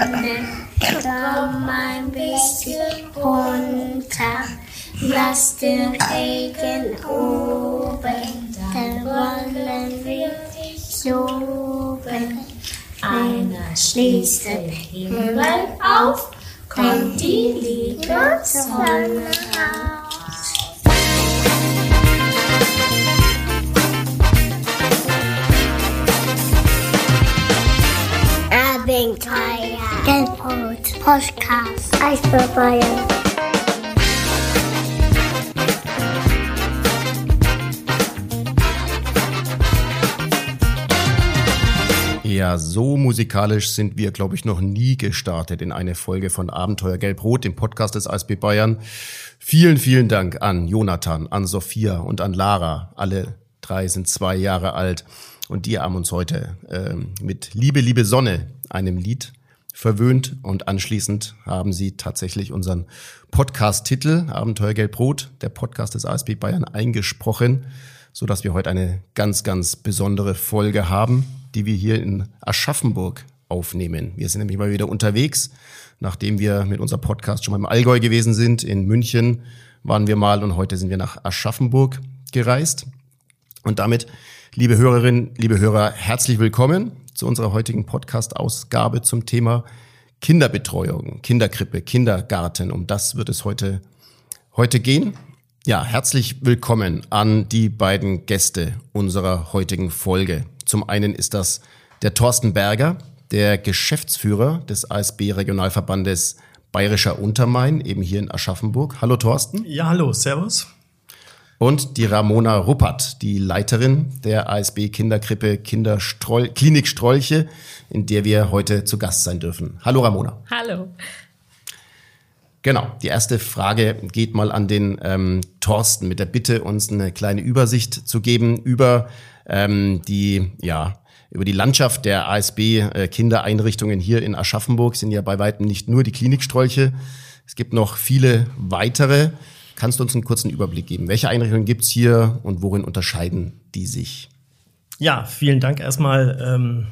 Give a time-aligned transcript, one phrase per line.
[0.00, 4.44] Komm ein bisschen runter.
[5.02, 12.38] Lass den Regen oben, dann wollen wir dich loben.
[13.02, 16.30] Einer schließt den Himmel auf,
[16.68, 19.99] kommt die liebe Sonne raus.
[31.10, 32.78] Podcast, Eisbären.
[42.22, 46.96] Ja, so musikalisch sind wir, glaube ich, noch nie gestartet in eine Folge von Abenteuer
[46.96, 48.78] Gelb-Rot, dem Podcast des ASB Bayern.
[49.40, 52.92] Vielen, vielen Dank an Jonathan, an Sophia und an Lara.
[52.94, 55.04] Alle drei sind zwei Jahre alt
[55.48, 59.32] und die haben uns heute ähm, mit Liebe, liebe Sonne, einem Lied
[59.80, 62.86] verwöhnt und anschließend haben sie tatsächlich unseren
[63.30, 67.66] Podcast-Titel Abenteuer Gelb-Rot, der Podcast des ASB Bayern, eingesprochen,
[68.12, 73.24] so dass wir heute eine ganz, ganz besondere Folge haben die wir hier in Aschaffenburg
[73.48, 74.12] aufnehmen.
[74.16, 75.50] Wir sind nämlich mal wieder unterwegs,
[75.98, 78.62] nachdem wir mit unserem Podcast schon mal im Allgäu gewesen sind.
[78.62, 79.42] In München
[79.82, 82.00] waren wir mal und heute sind wir nach Aschaffenburg
[82.32, 82.86] gereist.
[83.64, 84.06] Und damit,
[84.54, 89.64] liebe Hörerinnen, liebe Hörer, herzlich willkommen zu unserer heutigen Podcast-Ausgabe zum Thema
[90.20, 92.70] Kinderbetreuung, Kinderkrippe, Kindergarten.
[92.70, 93.80] Um das wird es heute,
[94.56, 95.14] heute gehen.
[95.66, 100.44] Ja, herzlich willkommen an die beiden Gäste unserer heutigen Folge.
[100.64, 101.60] Zum einen ist das
[102.02, 102.98] der Thorsten Berger,
[103.30, 106.36] der Geschäftsführer des ASB Regionalverbandes
[106.72, 109.00] Bayerischer Untermain, eben hier in Aschaffenburg.
[109.00, 109.64] Hallo Thorsten.
[109.66, 110.68] Ja, hallo, Servus.
[111.62, 117.48] Und die Ramona Ruppert, die Leiterin der ASB Kinderkrippe Kinderstroll Klinik Strolche,
[117.90, 119.78] in der wir heute zu Gast sein dürfen.
[119.82, 120.38] Hallo Ramona.
[120.50, 120.88] Hallo.
[122.62, 127.12] Genau, die erste Frage geht mal an den ähm, Thorsten mit der Bitte, uns eine
[127.12, 129.10] kleine Übersicht zu geben über
[129.46, 130.98] ähm, die, ja,
[131.30, 136.04] über die Landschaft der ASB-Kindereinrichtungen äh, hier in Aschaffenburg sind ja bei weitem nicht nur
[136.04, 136.94] die Klinikstrolche.
[137.46, 139.32] Es gibt noch viele weitere.
[139.80, 141.08] Kannst du uns einen kurzen Überblick geben?
[141.08, 144.28] Welche Einrichtungen gibt's hier und worin unterscheiden die sich?
[144.98, 146.88] Ja, vielen Dank erstmal ähm,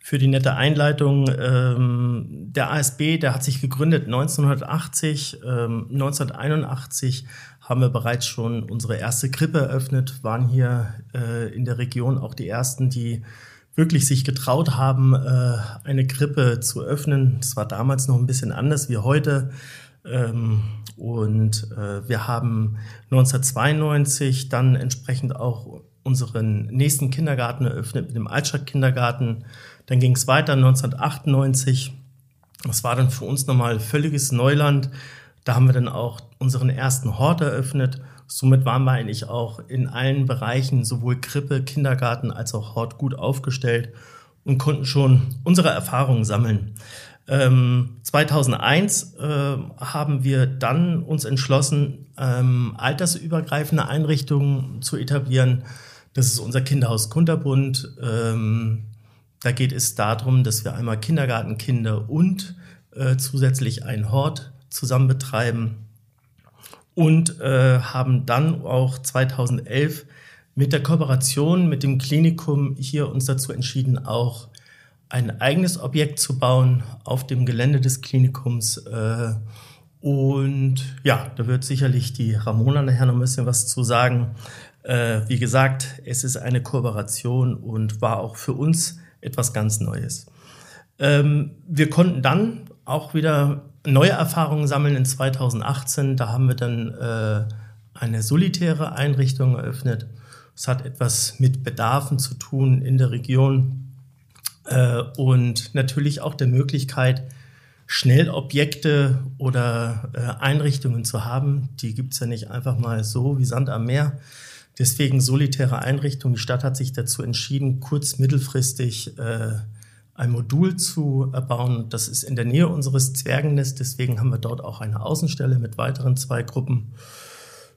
[0.00, 1.30] für die nette Einleitung.
[1.38, 5.38] Ähm, der ASB, der hat sich gegründet 1980.
[5.46, 7.26] Ähm, 1981
[7.60, 12.34] haben wir bereits schon unsere erste Krippe eröffnet, waren hier äh, in der Region auch
[12.34, 13.22] die ersten, die
[13.76, 17.36] wirklich sich getraut haben, äh, eine Krippe zu öffnen.
[17.38, 19.52] Das war damals noch ein bisschen anders wie heute.
[20.10, 20.62] Ähm,
[20.96, 22.78] und äh, wir haben
[23.10, 29.44] 1992 dann entsprechend auch unseren nächsten Kindergarten eröffnet mit dem Altstadtkindergarten.
[29.86, 31.92] Dann ging es weiter 1998.
[32.64, 34.88] Das war dann für uns nochmal völliges Neuland.
[35.44, 38.00] Da haben wir dann auch unseren ersten Hort eröffnet.
[38.26, 43.14] Somit waren wir eigentlich auch in allen Bereichen, sowohl Krippe, Kindergarten als auch Hort, gut
[43.16, 43.92] aufgestellt
[44.44, 46.74] und konnten schon unsere Erfahrungen sammeln.
[47.28, 55.64] Ähm, 2001 äh, haben wir dann uns entschlossen, ähm, altersübergreifende Einrichtungen zu etablieren.
[56.14, 57.96] Das ist unser Kinderhaus Kunterbund.
[58.00, 58.84] Ähm,
[59.42, 62.54] da geht es darum, dass wir einmal Kindergartenkinder und
[62.94, 65.86] äh, zusätzlich einen Hort zusammen betreiben
[66.94, 70.06] und äh, haben dann auch 2011
[70.54, 74.48] mit der Kooperation mit dem Klinikum hier uns dazu entschieden, auch
[75.08, 78.78] ein eigenes Objekt zu bauen auf dem Gelände des Klinikums.
[78.78, 79.34] Äh,
[80.00, 84.34] und ja, da wird sicherlich die Ramona nachher noch ein bisschen was zu sagen.
[84.82, 90.26] Äh, wie gesagt, es ist eine Kooperation und war auch für uns etwas ganz Neues.
[90.98, 96.16] Ähm, wir konnten dann auch wieder neue Erfahrungen sammeln in 2018.
[96.16, 97.44] Da haben wir dann äh,
[97.94, 100.06] eine solitäre Einrichtung eröffnet.
[100.54, 103.85] Es hat etwas mit Bedarfen zu tun in der Region
[104.66, 107.24] äh, und natürlich auch der Möglichkeit,
[107.86, 111.68] schnell Objekte oder äh, Einrichtungen zu haben.
[111.80, 114.18] Die gibt es ja nicht einfach mal so wie Sand am Meer.
[114.78, 116.34] Deswegen solitäre Einrichtungen.
[116.34, 119.54] Die Stadt hat sich dazu entschieden, kurz-, mittelfristig äh,
[120.14, 121.88] ein Modul zu erbauen.
[121.88, 125.78] Das ist in der Nähe unseres Zwergennests, deswegen haben wir dort auch eine Außenstelle mit
[125.78, 126.92] weiteren zwei Gruppen.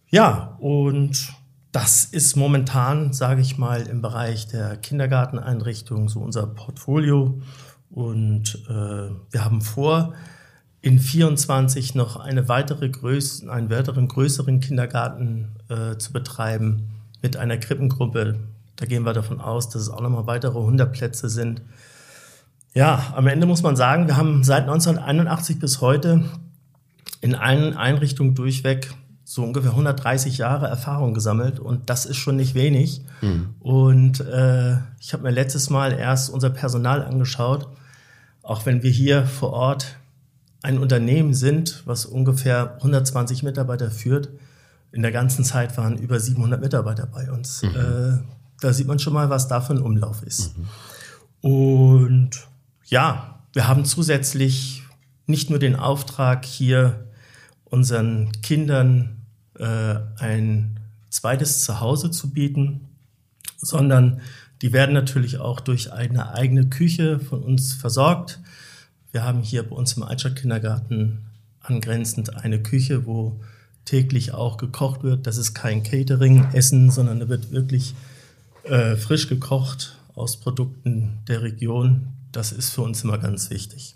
[0.09, 1.33] Ja, und
[1.71, 7.41] das ist momentan, sage ich mal, im Bereich der Kindergarteneinrichtung so unser Portfolio.
[7.91, 10.13] Und äh, wir haben vor,
[10.81, 16.89] in 24 noch eine weitere Größe, einen weiteren größeren Kindergarten äh, zu betreiben
[17.21, 18.39] mit einer Krippengruppe.
[18.75, 21.61] Da gehen wir davon aus, dass es auch nochmal weitere 100 Plätze sind.
[22.73, 26.23] Ja, am Ende muss man sagen, wir haben seit 1981 bis heute
[27.21, 28.93] in allen Einrichtungen durchweg
[29.29, 33.03] so ungefähr 130 Jahre Erfahrung gesammelt und das ist schon nicht wenig.
[33.21, 33.53] Mhm.
[33.59, 37.67] Und äh, ich habe mir letztes Mal erst unser Personal angeschaut,
[38.41, 39.97] auch wenn wir hier vor Ort
[40.63, 44.29] ein Unternehmen sind, was ungefähr 120 Mitarbeiter führt.
[44.91, 47.61] In der ganzen Zeit waren über 700 Mitarbeiter bei uns.
[47.61, 47.69] Mhm.
[47.69, 48.17] Äh,
[48.61, 50.57] da sieht man schon mal, was da für ein Umlauf ist.
[50.57, 51.51] Mhm.
[51.51, 52.29] Und
[52.85, 54.81] ja, wir haben zusätzlich
[55.27, 57.05] nicht nur den Auftrag, hier
[57.65, 59.17] unseren Kindern
[59.59, 60.79] ein
[61.09, 62.87] zweites Zuhause zu bieten,
[63.57, 64.21] sondern
[64.61, 68.39] die werden natürlich auch durch eine eigene Küche von uns versorgt.
[69.11, 71.19] Wir haben hier bei uns im Altstadt-Kindergarten
[71.61, 73.39] angrenzend eine Küche, wo
[73.85, 75.25] täglich auch gekocht wird.
[75.25, 77.95] Das ist kein Catering-Essen, sondern da wird wirklich
[78.63, 82.07] äh, frisch gekocht aus Produkten der Region.
[82.31, 83.95] Das ist für uns immer ganz wichtig.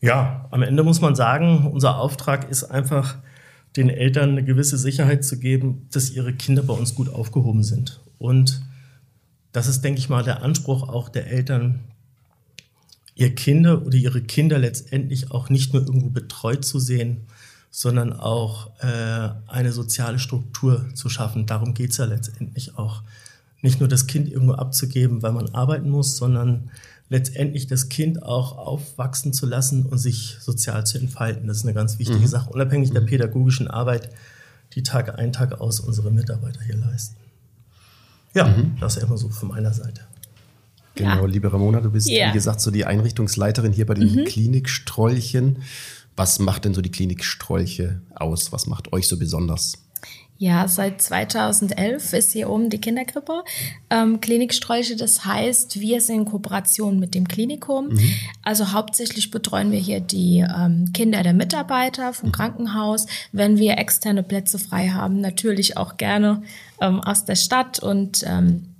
[0.00, 3.16] Ja, am Ende muss man sagen, unser Auftrag ist einfach,
[3.76, 8.00] den Eltern eine gewisse Sicherheit zu geben, dass ihre Kinder bei uns gut aufgehoben sind.
[8.18, 8.62] Und
[9.52, 11.80] das ist, denke ich mal, der Anspruch auch der Eltern,
[13.14, 17.26] ihr Kinder oder ihre Kinder letztendlich auch nicht nur irgendwo betreut zu sehen,
[17.70, 21.46] sondern auch äh, eine soziale Struktur zu schaffen.
[21.46, 23.02] Darum geht es ja letztendlich auch.
[23.62, 26.70] Nicht nur das Kind irgendwo abzugeben, weil man arbeiten muss, sondern
[27.08, 31.46] letztendlich das Kind auch aufwachsen zu lassen und sich sozial zu entfalten.
[31.46, 32.26] Das ist eine ganz wichtige mhm.
[32.26, 33.06] Sache, unabhängig der mhm.
[33.06, 34.10] pädagogischen Arbeit,
[34.74, 37.16] die Tag ein, Tag aus unsere Mitarbeiter hier leisten.
[38.34, 38.76] Ja, mhm.
[38.80, 40.02] das ist immer so von meiner Seite.
[40.96, 41.26] Genau, ja.
[41.26, 42.28] liebe Ramona, du bist, ja.
[42.28, 44.24] wie gesagt, so die Einrichtungsleiterin hier bei den mhm.
[44.24, 45.62] Klinikstrolchen.
[46.16, 48.50] Was macht denn so die Klinik Strolche aus?
[48.50, 49.74] Was macht euch so besonders?
[50.38, 53.42] Ja, seit 2011 ist hier oben die Kinderkrippe.
[53.88, 57.88] Ähm, Kliniksträuche, das heißt, wir sind in Kooperation mit dem Klinikum.
[57.88, 58.10] Mhm.
[58.42, 62.32] Also hauptsächlich betreuen wir hier die ähm, Kinder der Mitarbeiter vom mhm.
[62.32, 63.06] Krankenhaus.
[63.32, 66.42] Wenn wir externe Plätze frei haben, natürlich auch gerne
[66.82, 68.74] ähm, aus der Stadt und, ähm,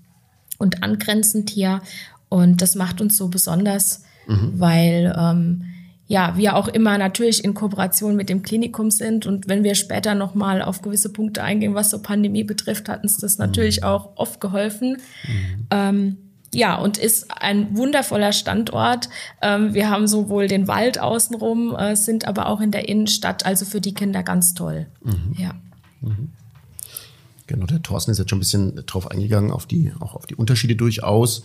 [0.58, 1.80] und angrenzend hier.
[2.28, 4.52] Und das macht uns so besonders, mhm.
[4.56, 5.64] weil ähm,
[6.08, 9.26] ja, wir auch immer natürlich in Kooperation mit dem Klinikum sind.
[9.26, 13.16] Und wenn wir später nochmal auf gewisse Punkte eingehen, was so Pandemie betrifft, hat uns
[13.18, 13.88] das natürlich mhm.
[13.88, 14.98] auch oft geholfen.
[15.26, 15.66] Mhm.
[15.70, 16.16] Ähm,
[16.54, 19.08] ja, und ist ein wundervoller Standort.
[19.42, 23.64] Ähm, wir haben sowohl den Wald außenrum, äh, sind aber auch in der Innenstadt, also
[23.64, 24.86] für die Kinder ganz toll.
[25.02, 25.34] Mhm.
[25.36, 25.50] Ja.
[26.00, 26.30] Mhm.
[27.46, 30.34] Genau, der Thorsten ist jetzt schon ein bisschen drauf eingegangen, auf die, auch auf die
[30.34, 31.44] Unterschiede durchaus,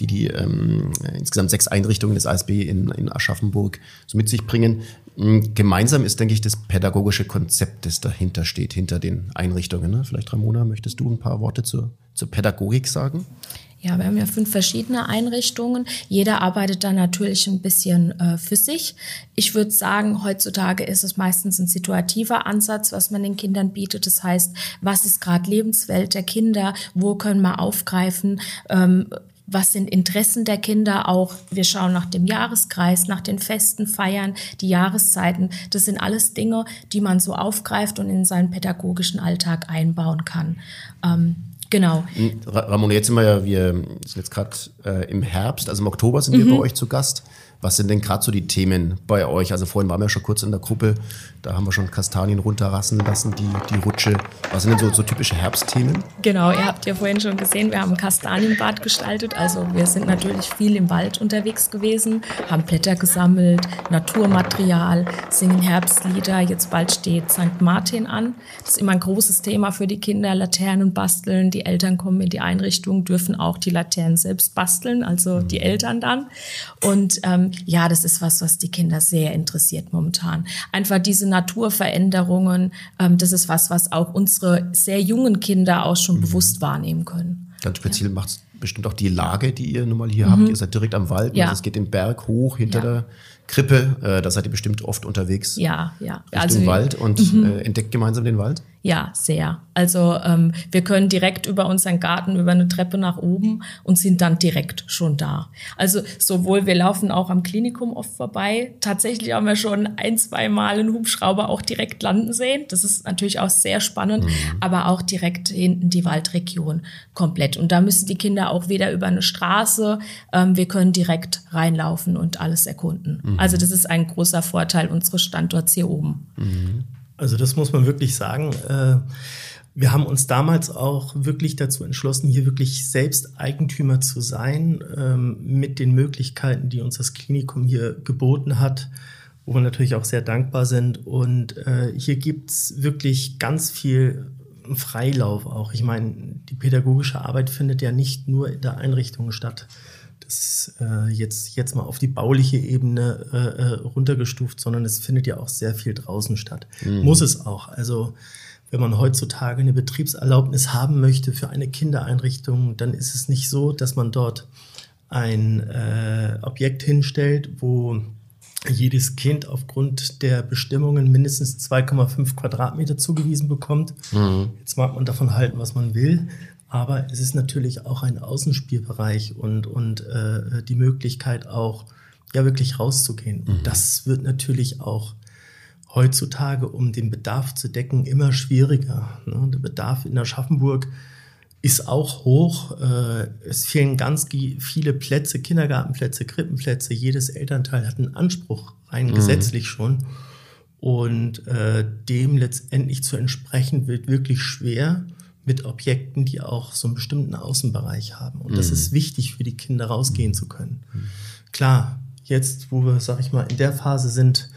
[0.00, 4.82] die die ähm, insgesamt sechs Einrichtungen des ASB in, in Aschaffenburg so mit sich bringen.
[5.16, 9.90] Hm, gemeinsam ist, denke ich, das pädagogische Konzept, das dahinter steht, hinter den Einrichtungen.
[9.90, 10.04] Ne?
[10.04, 13.26] Vielleicht, Ramona, möchtest du ein paar Worte zur, zur Pädagogik sagen?
[13.82, 15.86] Ja, wir haben ja fünf verschiedene Einrichtungen.
[16.08, 18.94] Jeder arbeitet da natürlich ein bisschen äh, für sich.
[19.34, 24.06] Ich würde sagen, heutzutage ist es meistens ein situativer Ansatz, was man den Kindern bietet.
[24.06, 26.74] Das heißt, was ist gerade Lebenswelt der Kinder?
[26.94, 28.40] Wo können wir aufgreifen?
[28.68, 29.08] Ähm,
[29.48, 31.34] was sind Interessen der Kinder auch.
[31.50, 35.50] Wir schauen nach dem Jahreskreis, nach den Festen, Feiern, die Jahreszeiten.
[35.70, 40.58] Das sind alles Dinge, die man so aufgreift und in seinen pädagogischen Alltag einbauen kann.
[41.04, 41.34] Ähm,
[41.72, 42.04] Genau.
[42.44, 44.50] Ramon, jetzt sind wir ja, wir sind jetzt gerade
[44.84, 46.50] äh, im Herbst, also im Oktober sind wir mhm.
[46.50, 47.22] bei euch zu Gast.
[47.62, 49.52] Was sind denn gerade so die Themen bei euch?
[49.52, 50.96] Also vorhin waren wir schon kurz in der Gruppe,
[51.42, 54.16] da haben wir schon Kastanien runterrassen lassen, die, die Rutsche.
[54.52, 56.02] Was sind denn so, so typische Herbstthemen?
[56.22, 59.38] Genau, ihr habt ja vorhin schon gesehen, wir haben ein Kastanienbad gestaltet.
[59.38, 63.60] Also wir sind natürlich viel im Wald unterwegs gewesen, haben Blätter gesammelt,
[63.90, 66.40] Naturmaterial, singen Herbstlieder.
[66.40, 67.60] Jetzt bald steht St.
[67.60, 68.34] Martin an.
[68.60, 71.52] Das ist immer ein großes Thema für die Kinder, Laternen basteln.
[71.52, 76.00] Die Eltern kommen in die Einrichtung, dürfen auch die Laternen selbst basteln, also die Eltern
[76.00, 76.26] dann.
[76.82, 80.46] Und ähm, ja, das ist was, was die Kinder sehr interessiert momentan.
[80.72, 86.16] Einfach diese Naturveränderungen, ähm, das ist was, was auch unsere sehr jungen Kinder auch schon
[86.16, 86.22] mhm.
[86.22, 87.52] bewusst wahrnehmen können.
[87.62, 88.14] Ganz speziell ja.
[88.14, 90.30] macht es bestimmt auch die Lage, die ihr nun mal hier mhm.
[90.30, 90.48] habt.
[90.48, 91.36] Ihr seid direkt am Wald.
[91.36, 91.46] Ja.
[91.46, 92.84] Also es geht den Berg hoch hinter ja.
[92.84, 93.04] der
[93.46, 93.96] Krippe.
[94.02, 95.56] Äh, da seid ihr bestimmt oft unterwegs.
[95.56, 96.24] Ja, ja.
[96.32, 97.44] Richtung also, Wald und mhm.
[97.44, 98.62] äh, entdeckt gemeinsam den Wald.
[98.82, 99.60] Ja, sehr.
[99.74, 104.20] Also ähm, wir können direkt über unseren Garten über eine Treppe nach oben und sind
[104.20, 105.50] dann direkt schon da.
[105.76, 108.74] Also sowohl wir laufen auch am Klinikum oft vorbei.
[108.80, 112.64] Tatsächlich haben wir schon ein, zwei Mal einen Hubschrauber auch direkt landen sehen.
[112.68, 114.30] Das ist natürlich auch sehr spannend, mhm.
[114.58, 116.82] aber auch direkt hinten die Waldregion
[117.14, 117.56] komplett.
[117.56, 120.00] Und da müssen die Kinder auch weder über eine Straße.
[120.32, 123.20] Ähm, wir können direkt reinlaufen und alles erkunden.
[123.22, 123.38] Mhm.
[123.38, 126.26] Also das ist ein großer Vorteil unseres Standorts hier oben.
[126.36, 126.84] Mhm.
[127.16, 128.52] Also das muss man wirklich sagen.
[128.68, 128.96] Äh,
[129.74, 135.38] wir haben uns damals auch wirklich dazu entschlossen, hier wirklich selbst Eigentümer zu sein, ähm,
[135.40, 138.90] mit den Möglichkeiten, die uns das Klinikum hier geboten hat,
[139.46, 141.06] wo wir natürlich auch sehr dankbar sind.
[141.06, 144.30] Und äh, hier gibt's wirklich ganz viel
[144.74, 145.72] Freilauf auch.
[145.72, 146.14] Ich meine,
[146.48, 149.66] die pädagogische Arbeit findet ja nicht nur in der Einrichtung statt.
[150.24, 155.26] Das äh, jetzt, jetzt mal auf die bauliche Ebene äh, äh, runtergestuft, sondern es findet
[155.26, 156.66] ja auch sehr viel draußen statt.
[156.84, 157.02] Mhm.
[157.02, 157.68] Muss es auch.
[157.68, 158.14] Also
[158.70, 163.72] wenn man heutzutage eine Betriebserlaubnis haben möchte für eine Kindereinrichtung, dann ist es nicht so,
[163.72, 164.48] dass man dort
[165.08, 168.00] ein äh, Objekt hinstellt, wo
[168.68, 173.94] jedes Kind aufgrund der Bestimmungen mindestens 2,5 Quadratmeter zugewiesen bekommt.
[174.12, 174.50] Mhm.
[174.60, 176.28] Jetzt mag man davon halten, was man will,
[176.72, 181.84] aber es ist natürlich auch ein Außenspielbereich und, und äh, die Möglichkeit auch,
[182.34, 183.44] ja, wirklich rauszugehen.
[183.44, 183.48] Mhm.
[183.56, 185.14] Und das wird natürlich auch
[185.94, 189.20] heutzutage, um den Bedarf zu decken, immer schwieriger.
[189.26, 189.50] Ne?
[189.52, 190.88] Der Bedarf in Aschaffenburg
[191.60, 192.80] ist auch hoch.
[192.80, 196.94] Äh, es fehlen ganz viele Plätze, Kindergartenplätze, Krippenplätze.
[196.94, 199.14] Jedes Elternteil hat einen Anspruch rein mhm.
[199.16, 200.06] gesetzlich schon.
[200.80, 205.04] Und äh, dem letztendlich zu entsprechen, wird wirklich schwer
[205.44, 208.40] mit Objekten, die auch so einen bestimmten Außenbereich haben.
[208.40, 208.56] Und mhm.
[208.56, 210.82] das ist wichtig für die Kinder rausgehen zu können.
[210.92, 211.04] Mhm.
[211.52, 214.50] Klar, jetzt, wo wir, sag ich mal, in der Phase sind,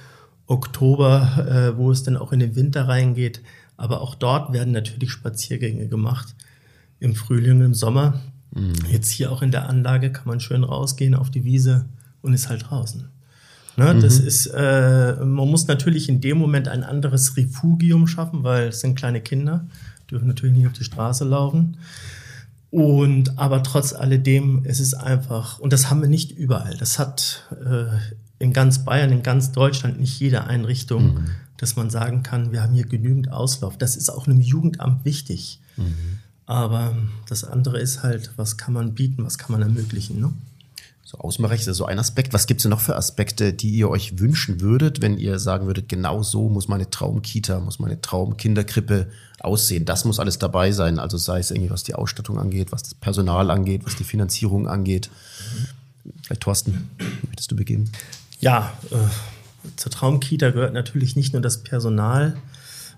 [0.48, 3.42] Oktober, äh, wo es dann auch in den Winter reingeht,
[3.78, 6.36] aber auch dort werden natürlich Spaziergänge gemacht
[7.00, 8.22] im Frühling im Sommer.
[8.52, 8.74] Mhm.
[8.90, 11.86] Jetzt hier auch in der Anlage kann man schön rausgehen auf die Wiese
[12.22, 13.10] und ist halt draußen.
[13.78, 14.02] Ne, mhm.
[14.02, 18.80] Das ist, äh, man muss natürlich in dem Moment ein anderes Refugium schaffen, weil es
[18.80, 19.68] sind kleine Kinder,
[20.10, 21.78] dürfen natürlich nicht auf die Straße laufen.
[22.72, 26.76] Und aber trotz alledem, es ist einfach, und das haben wir nicht überall.
[26.78, 27.86] Das hat äh,
[28.38, 31.26] in ganz Bayern, in ganz Deutschland nicht jede Einrichtung, mhm.
[31.58, 33.78] dass man sagen kann, wir haben hier genügend Auslauf.
[33.78, 35.62] Das ist auch einem Jugendamt wichtig.
[35.78, 36.20] Mhm.
[36.46, 36.96] Aber
[37.28, 40.20] das andere ist halt, was kann man bieten, was kann man ermöglichen.
[40.20, 40.34] Ne?
[41.16, 42.34] So Außenbereich ist so ein Aspekt.
[42.34, 45.66] Was gibt es denn noch für Aspekte, die ihr euch wünschen würdet, wenn ihr sagen
[45.66, 49.08] würdet, genau so muss meine Traumkita, muss meine Traumkinderkrippe
[49.40, 49.86] aussehen?
[49.86, 51.00] Das muss alles dabei sein.
[51.00, 54.68] Also sei es irgendwie, was die Ausstattung angeht, was das Personal angeht, was die Finanzierung
[54.68, 55.10] angeht.
[56.24, 56.90] Vielleicht Thorsten,
[57.28, 57.90] möchtest du beginnen?
[58.42, 62.36] Ja, äh, zur Traumkita gehört natürlich nicht nur das Personal,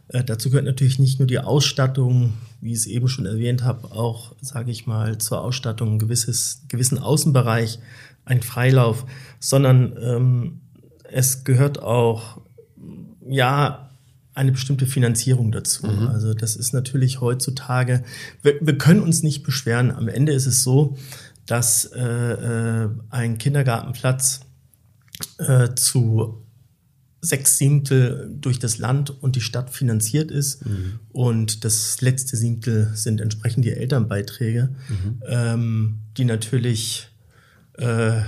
[0.09, 3.91] äh, dazu gehört natürlich nicht nur die Ausstattung, wie ich es eben schon erwähnt habe,
[3.91, 7.79] auch, sage ich mal, zur Ausstattung ein gewisses, gewissen Außenbereich,
[8.27, 9.05] ein Freilauf,
[9.39, 10.61] sondern ähm,
[11.11, 12.41] es gehört auch,
[13.27, 13.89] ja,
[14.33, 15.87] eine bestimmte Finanzierung dazu.
[15.87, 16.07] Mhm.
[16.09, 18.03] Also das ist natürlich heutzutage,
[18.43, 19.89] wir, wir, können uns nicht beschweren.
[19.89, 20.95] Am Ende ist es so,
[21.47, 24.41] dass äh, äh ein Kindergartenplatz
[25.39, 26.43] äh, zu
[27.19, 30.63] sechs Siebtel durch das Land und die Stadt finanziert ist.
[30.65, 30.99] Mhm.
[31.09, 35.23] Und das letzte Siebtel sind entsprechend die Elternbeiträge, mhm.
[35.27, 37.09] ähm, die natürlich
[37.77, 38.21] äh,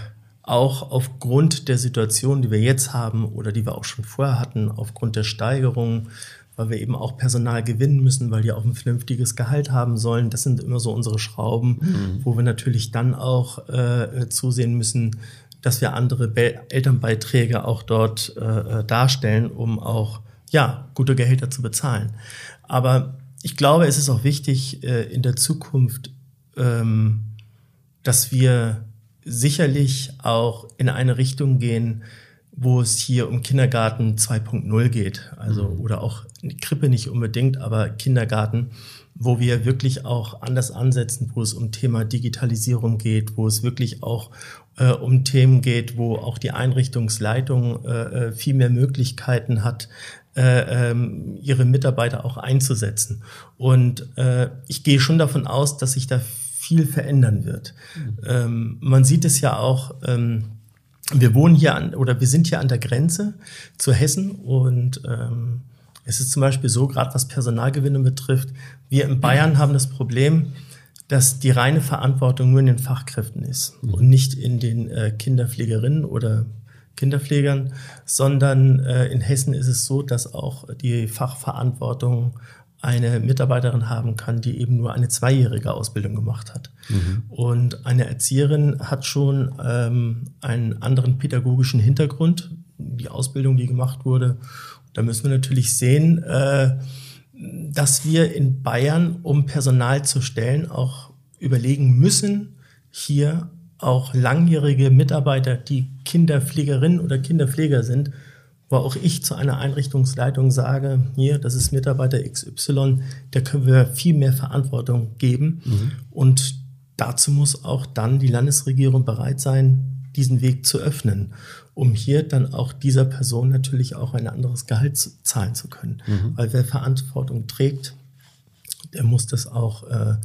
[0.44, 4.72] auch aufgrund der Situation, die wir jetzt haben oder die wir auch schon vorher hatten,
[4.72, 6.08] aufgrund der Steigerung,
[6.56, 10.30] weil wir eben auch Personal gewinnen müssen, weil die auch ein vernünftiges Gehalt haben sollen.
[10.30, 12.20] Das sind immer so unsere Schrauben, mhm.
[12.24, 15.18] wo wir natürlich dann auch äh, zusehen müssen,
[15.62, 21.50] dass wir andere Be Elternbeiträge auch dort äh, äh, darstellen, um auch ja gute Gehälter
[21.50, 22.12] zu bezahlen.
[22.64, 26.12] Aber ich glaube, es ist auch wichtig äh, in der Zukunft,
[26.58, 27.22] ähm,
[28.04, 28.84] dass wir
[29.30, 32.04] sicherlich auch in eine Richtung gehen,
[32.52, 35.32] wo es hier um Kindergarten 2.0 geht.
[35.38, 35.80] Also, mhm.
[35.80, 36.26] oder auch
[36.60, 38.72] Krippe nicht unbedingt, aber Kindergarten,
[39.16, 44.04] wo wir wirklich auch anders ansetzen, wo es um Thema Digitalisierung geht, wo es wirklich
[44.04, 44.32] auch
[44.78, 47.90] äh, um Themen geht, wo auch die Einrichtungsleitung äh,
[48.28, 49.90] äh, viel mehr Möglichkeiten hat,
[50.36, 53.24] äh, ähm, ihre Mitarbeiter auch einzusetzen.
[53.58, 56.22] Und äh, ich gehe schon davon aus, dass sich da
[56.70, 57.74] viel verändern wird.
[57.96, 58.18] Mhm.
[58.28, 60.44] Ähm, man sieht es ja auch, ähm,
[61.12, 63.34] wir wohnen hier an oder wir sind hier an der Grenze
[63.80, 65.62] zu Hessen und ähm,
[66.06, 68.50] es ist zum Beispiel so, gerade was Personalgewinnung betrifft,
[68.88, 70.54] wir in Bayern haben das Problem,
[71.08, 73.94] dass die reine Verantwortung nur in den Fachkräften ist mhm.
[73.96, 76.46] und nicht in den äh, Kinderpflegerinnen oder
[76.98, 77.74] Kinderpflegern,
[78.06, 82.34] sondern äh, in Hessen ist es so, dass auch die Fachverantwortung
[82.82, 86.72] eine Mitarbeiterin haben kann, die eben nur eine zweijährige Ausbildung gemacht hat.
[86.88, 87.24] Mhm.
[87.30, 94.38] Und eine Erzieherin hat schon ähm, einen anderen pädagogischen Hintergrund, die Ausbildung, die gemacht wurde.
[94.94, 96.78] Da müssen wir natürlich sehen, äh,
[97.72, 102.56] dass wir in Bayern, um Personal zu stellen, auch überlegen müssen,
[102.92, 108.12] hier auch langjährige Mitarbeiter, die Kinderpflegerinnen oder Kinderpfleger sind,
[108.70, 113.88] wo auch ich zu einer Einrichtungsleitung sage, hier, das ist Mitarbeiter XY, da können wir
[113.88, 115.62] viel mehr Verantwortung geben.
[115.66, 115.92] Mhm.
[116.12, 116.56] Und
[116.96, 121.34] dazu muss auch dann die Landesregierung bereit sein, diesen Weg zu öffnen,
[121.74, 126.02] um hier dann auch dieser Person natürlich auch ein anderes Gehalt zahlen zu können.
[126.06, 126.38] Mhm.
[126.38, 127.96] Weil wer Verantwortung trägt,
[128.94, 130.16] der muss das auch äh,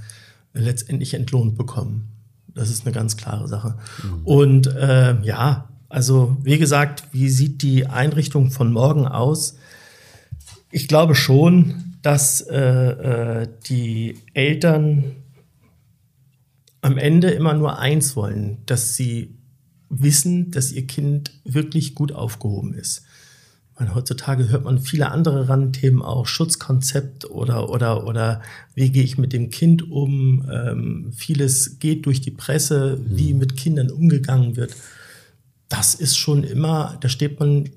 [0.53, 2.09] letztendlich entlohnt bekommen.
[2.55, 3.77] Das ist eine ganz klare Sache.
[4.03, 4.27] Mhm.
[4.27, 9.57] Und äh, ja, also wie gesagt, wie sieht die Einrichtung von morgen aus?
[10.71, 15.17] Ich glaube schon, dass äh, äh, die Eltern
[16.81, 19.39] am Ende immer nur eins wollen, dass sie
[19.89, 23.05] wissen, dass ihr Kind wirklich gut aufgehoben ist.
[23.79, 28.43] Meine, heutzutage hört man viele andere Randthemen auch, Schutzkonzept oder, oder, oder
[28.75, 30.49] wie gehe ich mit dem Kind um.
[30.53, 33.41] Ähm, vieles geht durch die Presse, wie mhm.
[33.41, 34.77] mit Kindern umgegangen wird
[35.69, 37.71] das ist schon immer, da steht man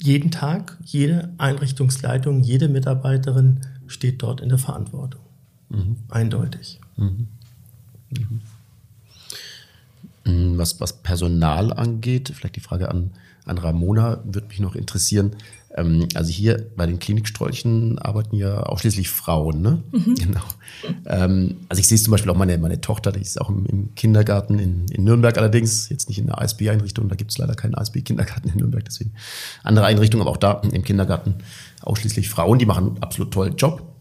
[0.00, 5.20] jeden Tag, jede Einrichtungsleitung, jede Mitarbeiterin steht dort in der Verantwortung.
[5.68, 5.96] Mhm.
[6.08, 6.80] Eindeutig.
[6.96, 7.28] Mhm.
[10.24, 10.58] Mhm.
[10.58, 13.10] Was, was Personal angeht, vielleicht die Frage an,
[13.44, 15.36] an Ramona, würde mich noch interessieren.
[15.74, 19.82] Ähm, also hier bei den Klinikstrolchen arbeiten ja ausschließlich Frauen, ne?
[19.92, 20.14] Mhm.
[20.14, 20.42] Genau.
[21.06, 23.66] Ähm, also ich sehe es zum Beispiel auch meine, meine Tochter, die ist auch im,
[23.66, 27.54] im Kindergarten in, in, Nürnberg allerdings, jetzt nicht in der ASB-Einrichtung, da gibt es leider
[27.54, 29.12] keinen ASB-Kindergarten in Nürnberg, deswegen
[29.62, 31.36] andere Einrichtungen, aber auch da im Kindergarten
[31.82, 33.91] ausschließlich Frauen, die machen einen absolut tollen Job.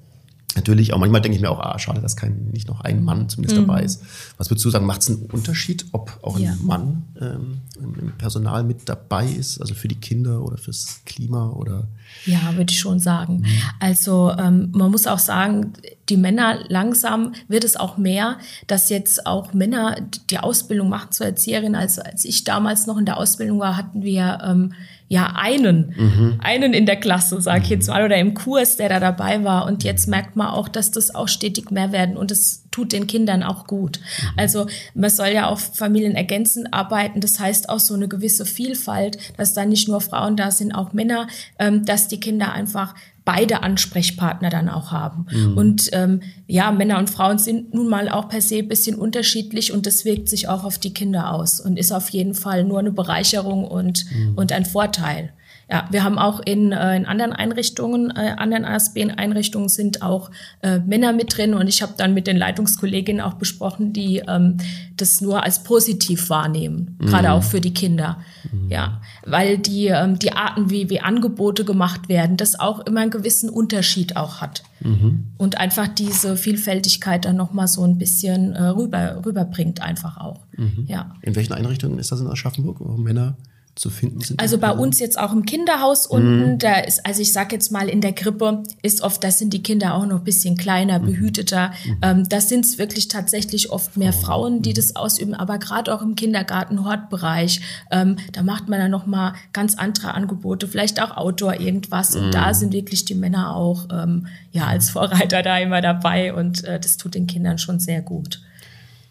[0.56, 3.30] Natürlich, auch manchmal denke ich mir auch, ah, schade, dass kein, nicht noch ein Mann
[3.30, 3.68] zumindest mhm.
[3.68, 4.02] dabei ist.
[4.38, 6.56] Was würdest du sagen, macht es einen Unterschied, ob auch ein ja.
[6.62, 11.88] Mann ähm, im Personal mit dabei ist, also für die Kinder oder fürs Klima oder?
[12.26, 13.40] Ja, würde ich schon sagen.
[13.40, 13.46] Mhm.
[13.80, 15.74] Also ähm, man muss auch sagen,
[16.10, 19.96] die Männer langsam wird es auch mehr, dass jetzt auch Männer
[20.30, 21.76] die Ausbildung machen zur Erzieherin.
[21.76, 24.74] Also als ich damals noch in der Ausbildung war, hatten wir ähm,
[25.12, 26.40] ja einen, mhm.
[26.40, 29.66] einen in der Klasse, sage ich jetzt mal, oder im Kurs, der da dabei war.
[29.66, 33.08] Und jetzt merkt man auch, dass das auch stetig mehr werden und es tut den
[33.08, 34.00] Kindern auch gut.
[34.00, 34.28] Mhm.
[34.38, 37.20] Also man soll ja auch familienergänzend arbeiten.
[37.20, 40.94] Das heißt auch so eine gewisse Vielfalt, dass da nicht nur Frauen da sind, auch
[40.94, 41.28] Männer,
[41.60, 45.26] ähm, dass die Kinder einfach beide Ansprechpartner dann auch haben.
[45.32, 45.58] Mhm.
[45.58, 49.72] Und ähm, ja, Männer und Frauen sind nun mal auch per se ein bisschen unterschiedlich
[49.72, 52.80] und das wirkt sich auch auf die Kinder aus und ist auf jeden Fall nur
[52.80, 54.36] eine Bereicherung und, mhm.
[54.36, 55.34] und ein Vorteil.
[55.72, 60.30] Ja, wir haben auch in, äh, in anderen Einrichtungen, äh, anderen ASB-Einrichtungen sind auch
[60.62, 64.58] äh, Männer mit drin und ich habe dann mit den Leitungskolleginnen auch besprochen, die ähm,
[64.98, 67.06] das nur als positiv wahrnehmen, mhm.
[67.06, 68.18] gerade auch für die Kinder.
[68.52, 68.70] Mhm.
[68.70, 73.12] Ja, weil die, ähm, die Arten, wie, wie Angebote gemacht werden, das auch immer einen
[73.12, 74.64] gewissen Unterschied auch hat.
[74.82, 75.28] Mhm.
[75.38, 80.42] Und einfach diese Vielfältigkeit dann nochmal so ein bisschen äh, rüber, rüberbringt einfach auch.
[80.58, 80.84] Mhm.
[80.88, 81.16] Ja.
[81.22, 83.38] In welchen Einrichtungen ist das in Aschaffenburg, wo Männer
[83.82, 84.40] zu finden sind?
[84.40, 86.60] Also bei uns jetzt auch im Kinderhaus unten, mhm.
[86.60, 89.64] da ist, also ich sag jetzt mal in der Krippe, ist oft, da sind die
[89.64, 91.06] Kinder auch noch ein bisschen kleiner, mhm.
[91.08, 91.72] behüteter.
[91.86, 91.98] Mhm.
[92.02, 94.14] Ähm, da sind es wirklich tatsächlich oft mehr.
[94.14, 94.76] Frauen, die mhm.
[94.76, 99.76] das ausüben, aber gerade auch im Kindergarten, Hortbereich, ähm, da macht man dann nochmal ganz
[99.76, 102.16] andere Angebote, vielleicht auch Outdoor irgendwas.
[102.16, 102.54] Und da mhm.
[102.54, 106.98] sind wirklich die Männer auch ähm, ja als Vorreiter da immer dabei und äh, das
[106.98, 108.42] tut den Kindern schon sehr gut.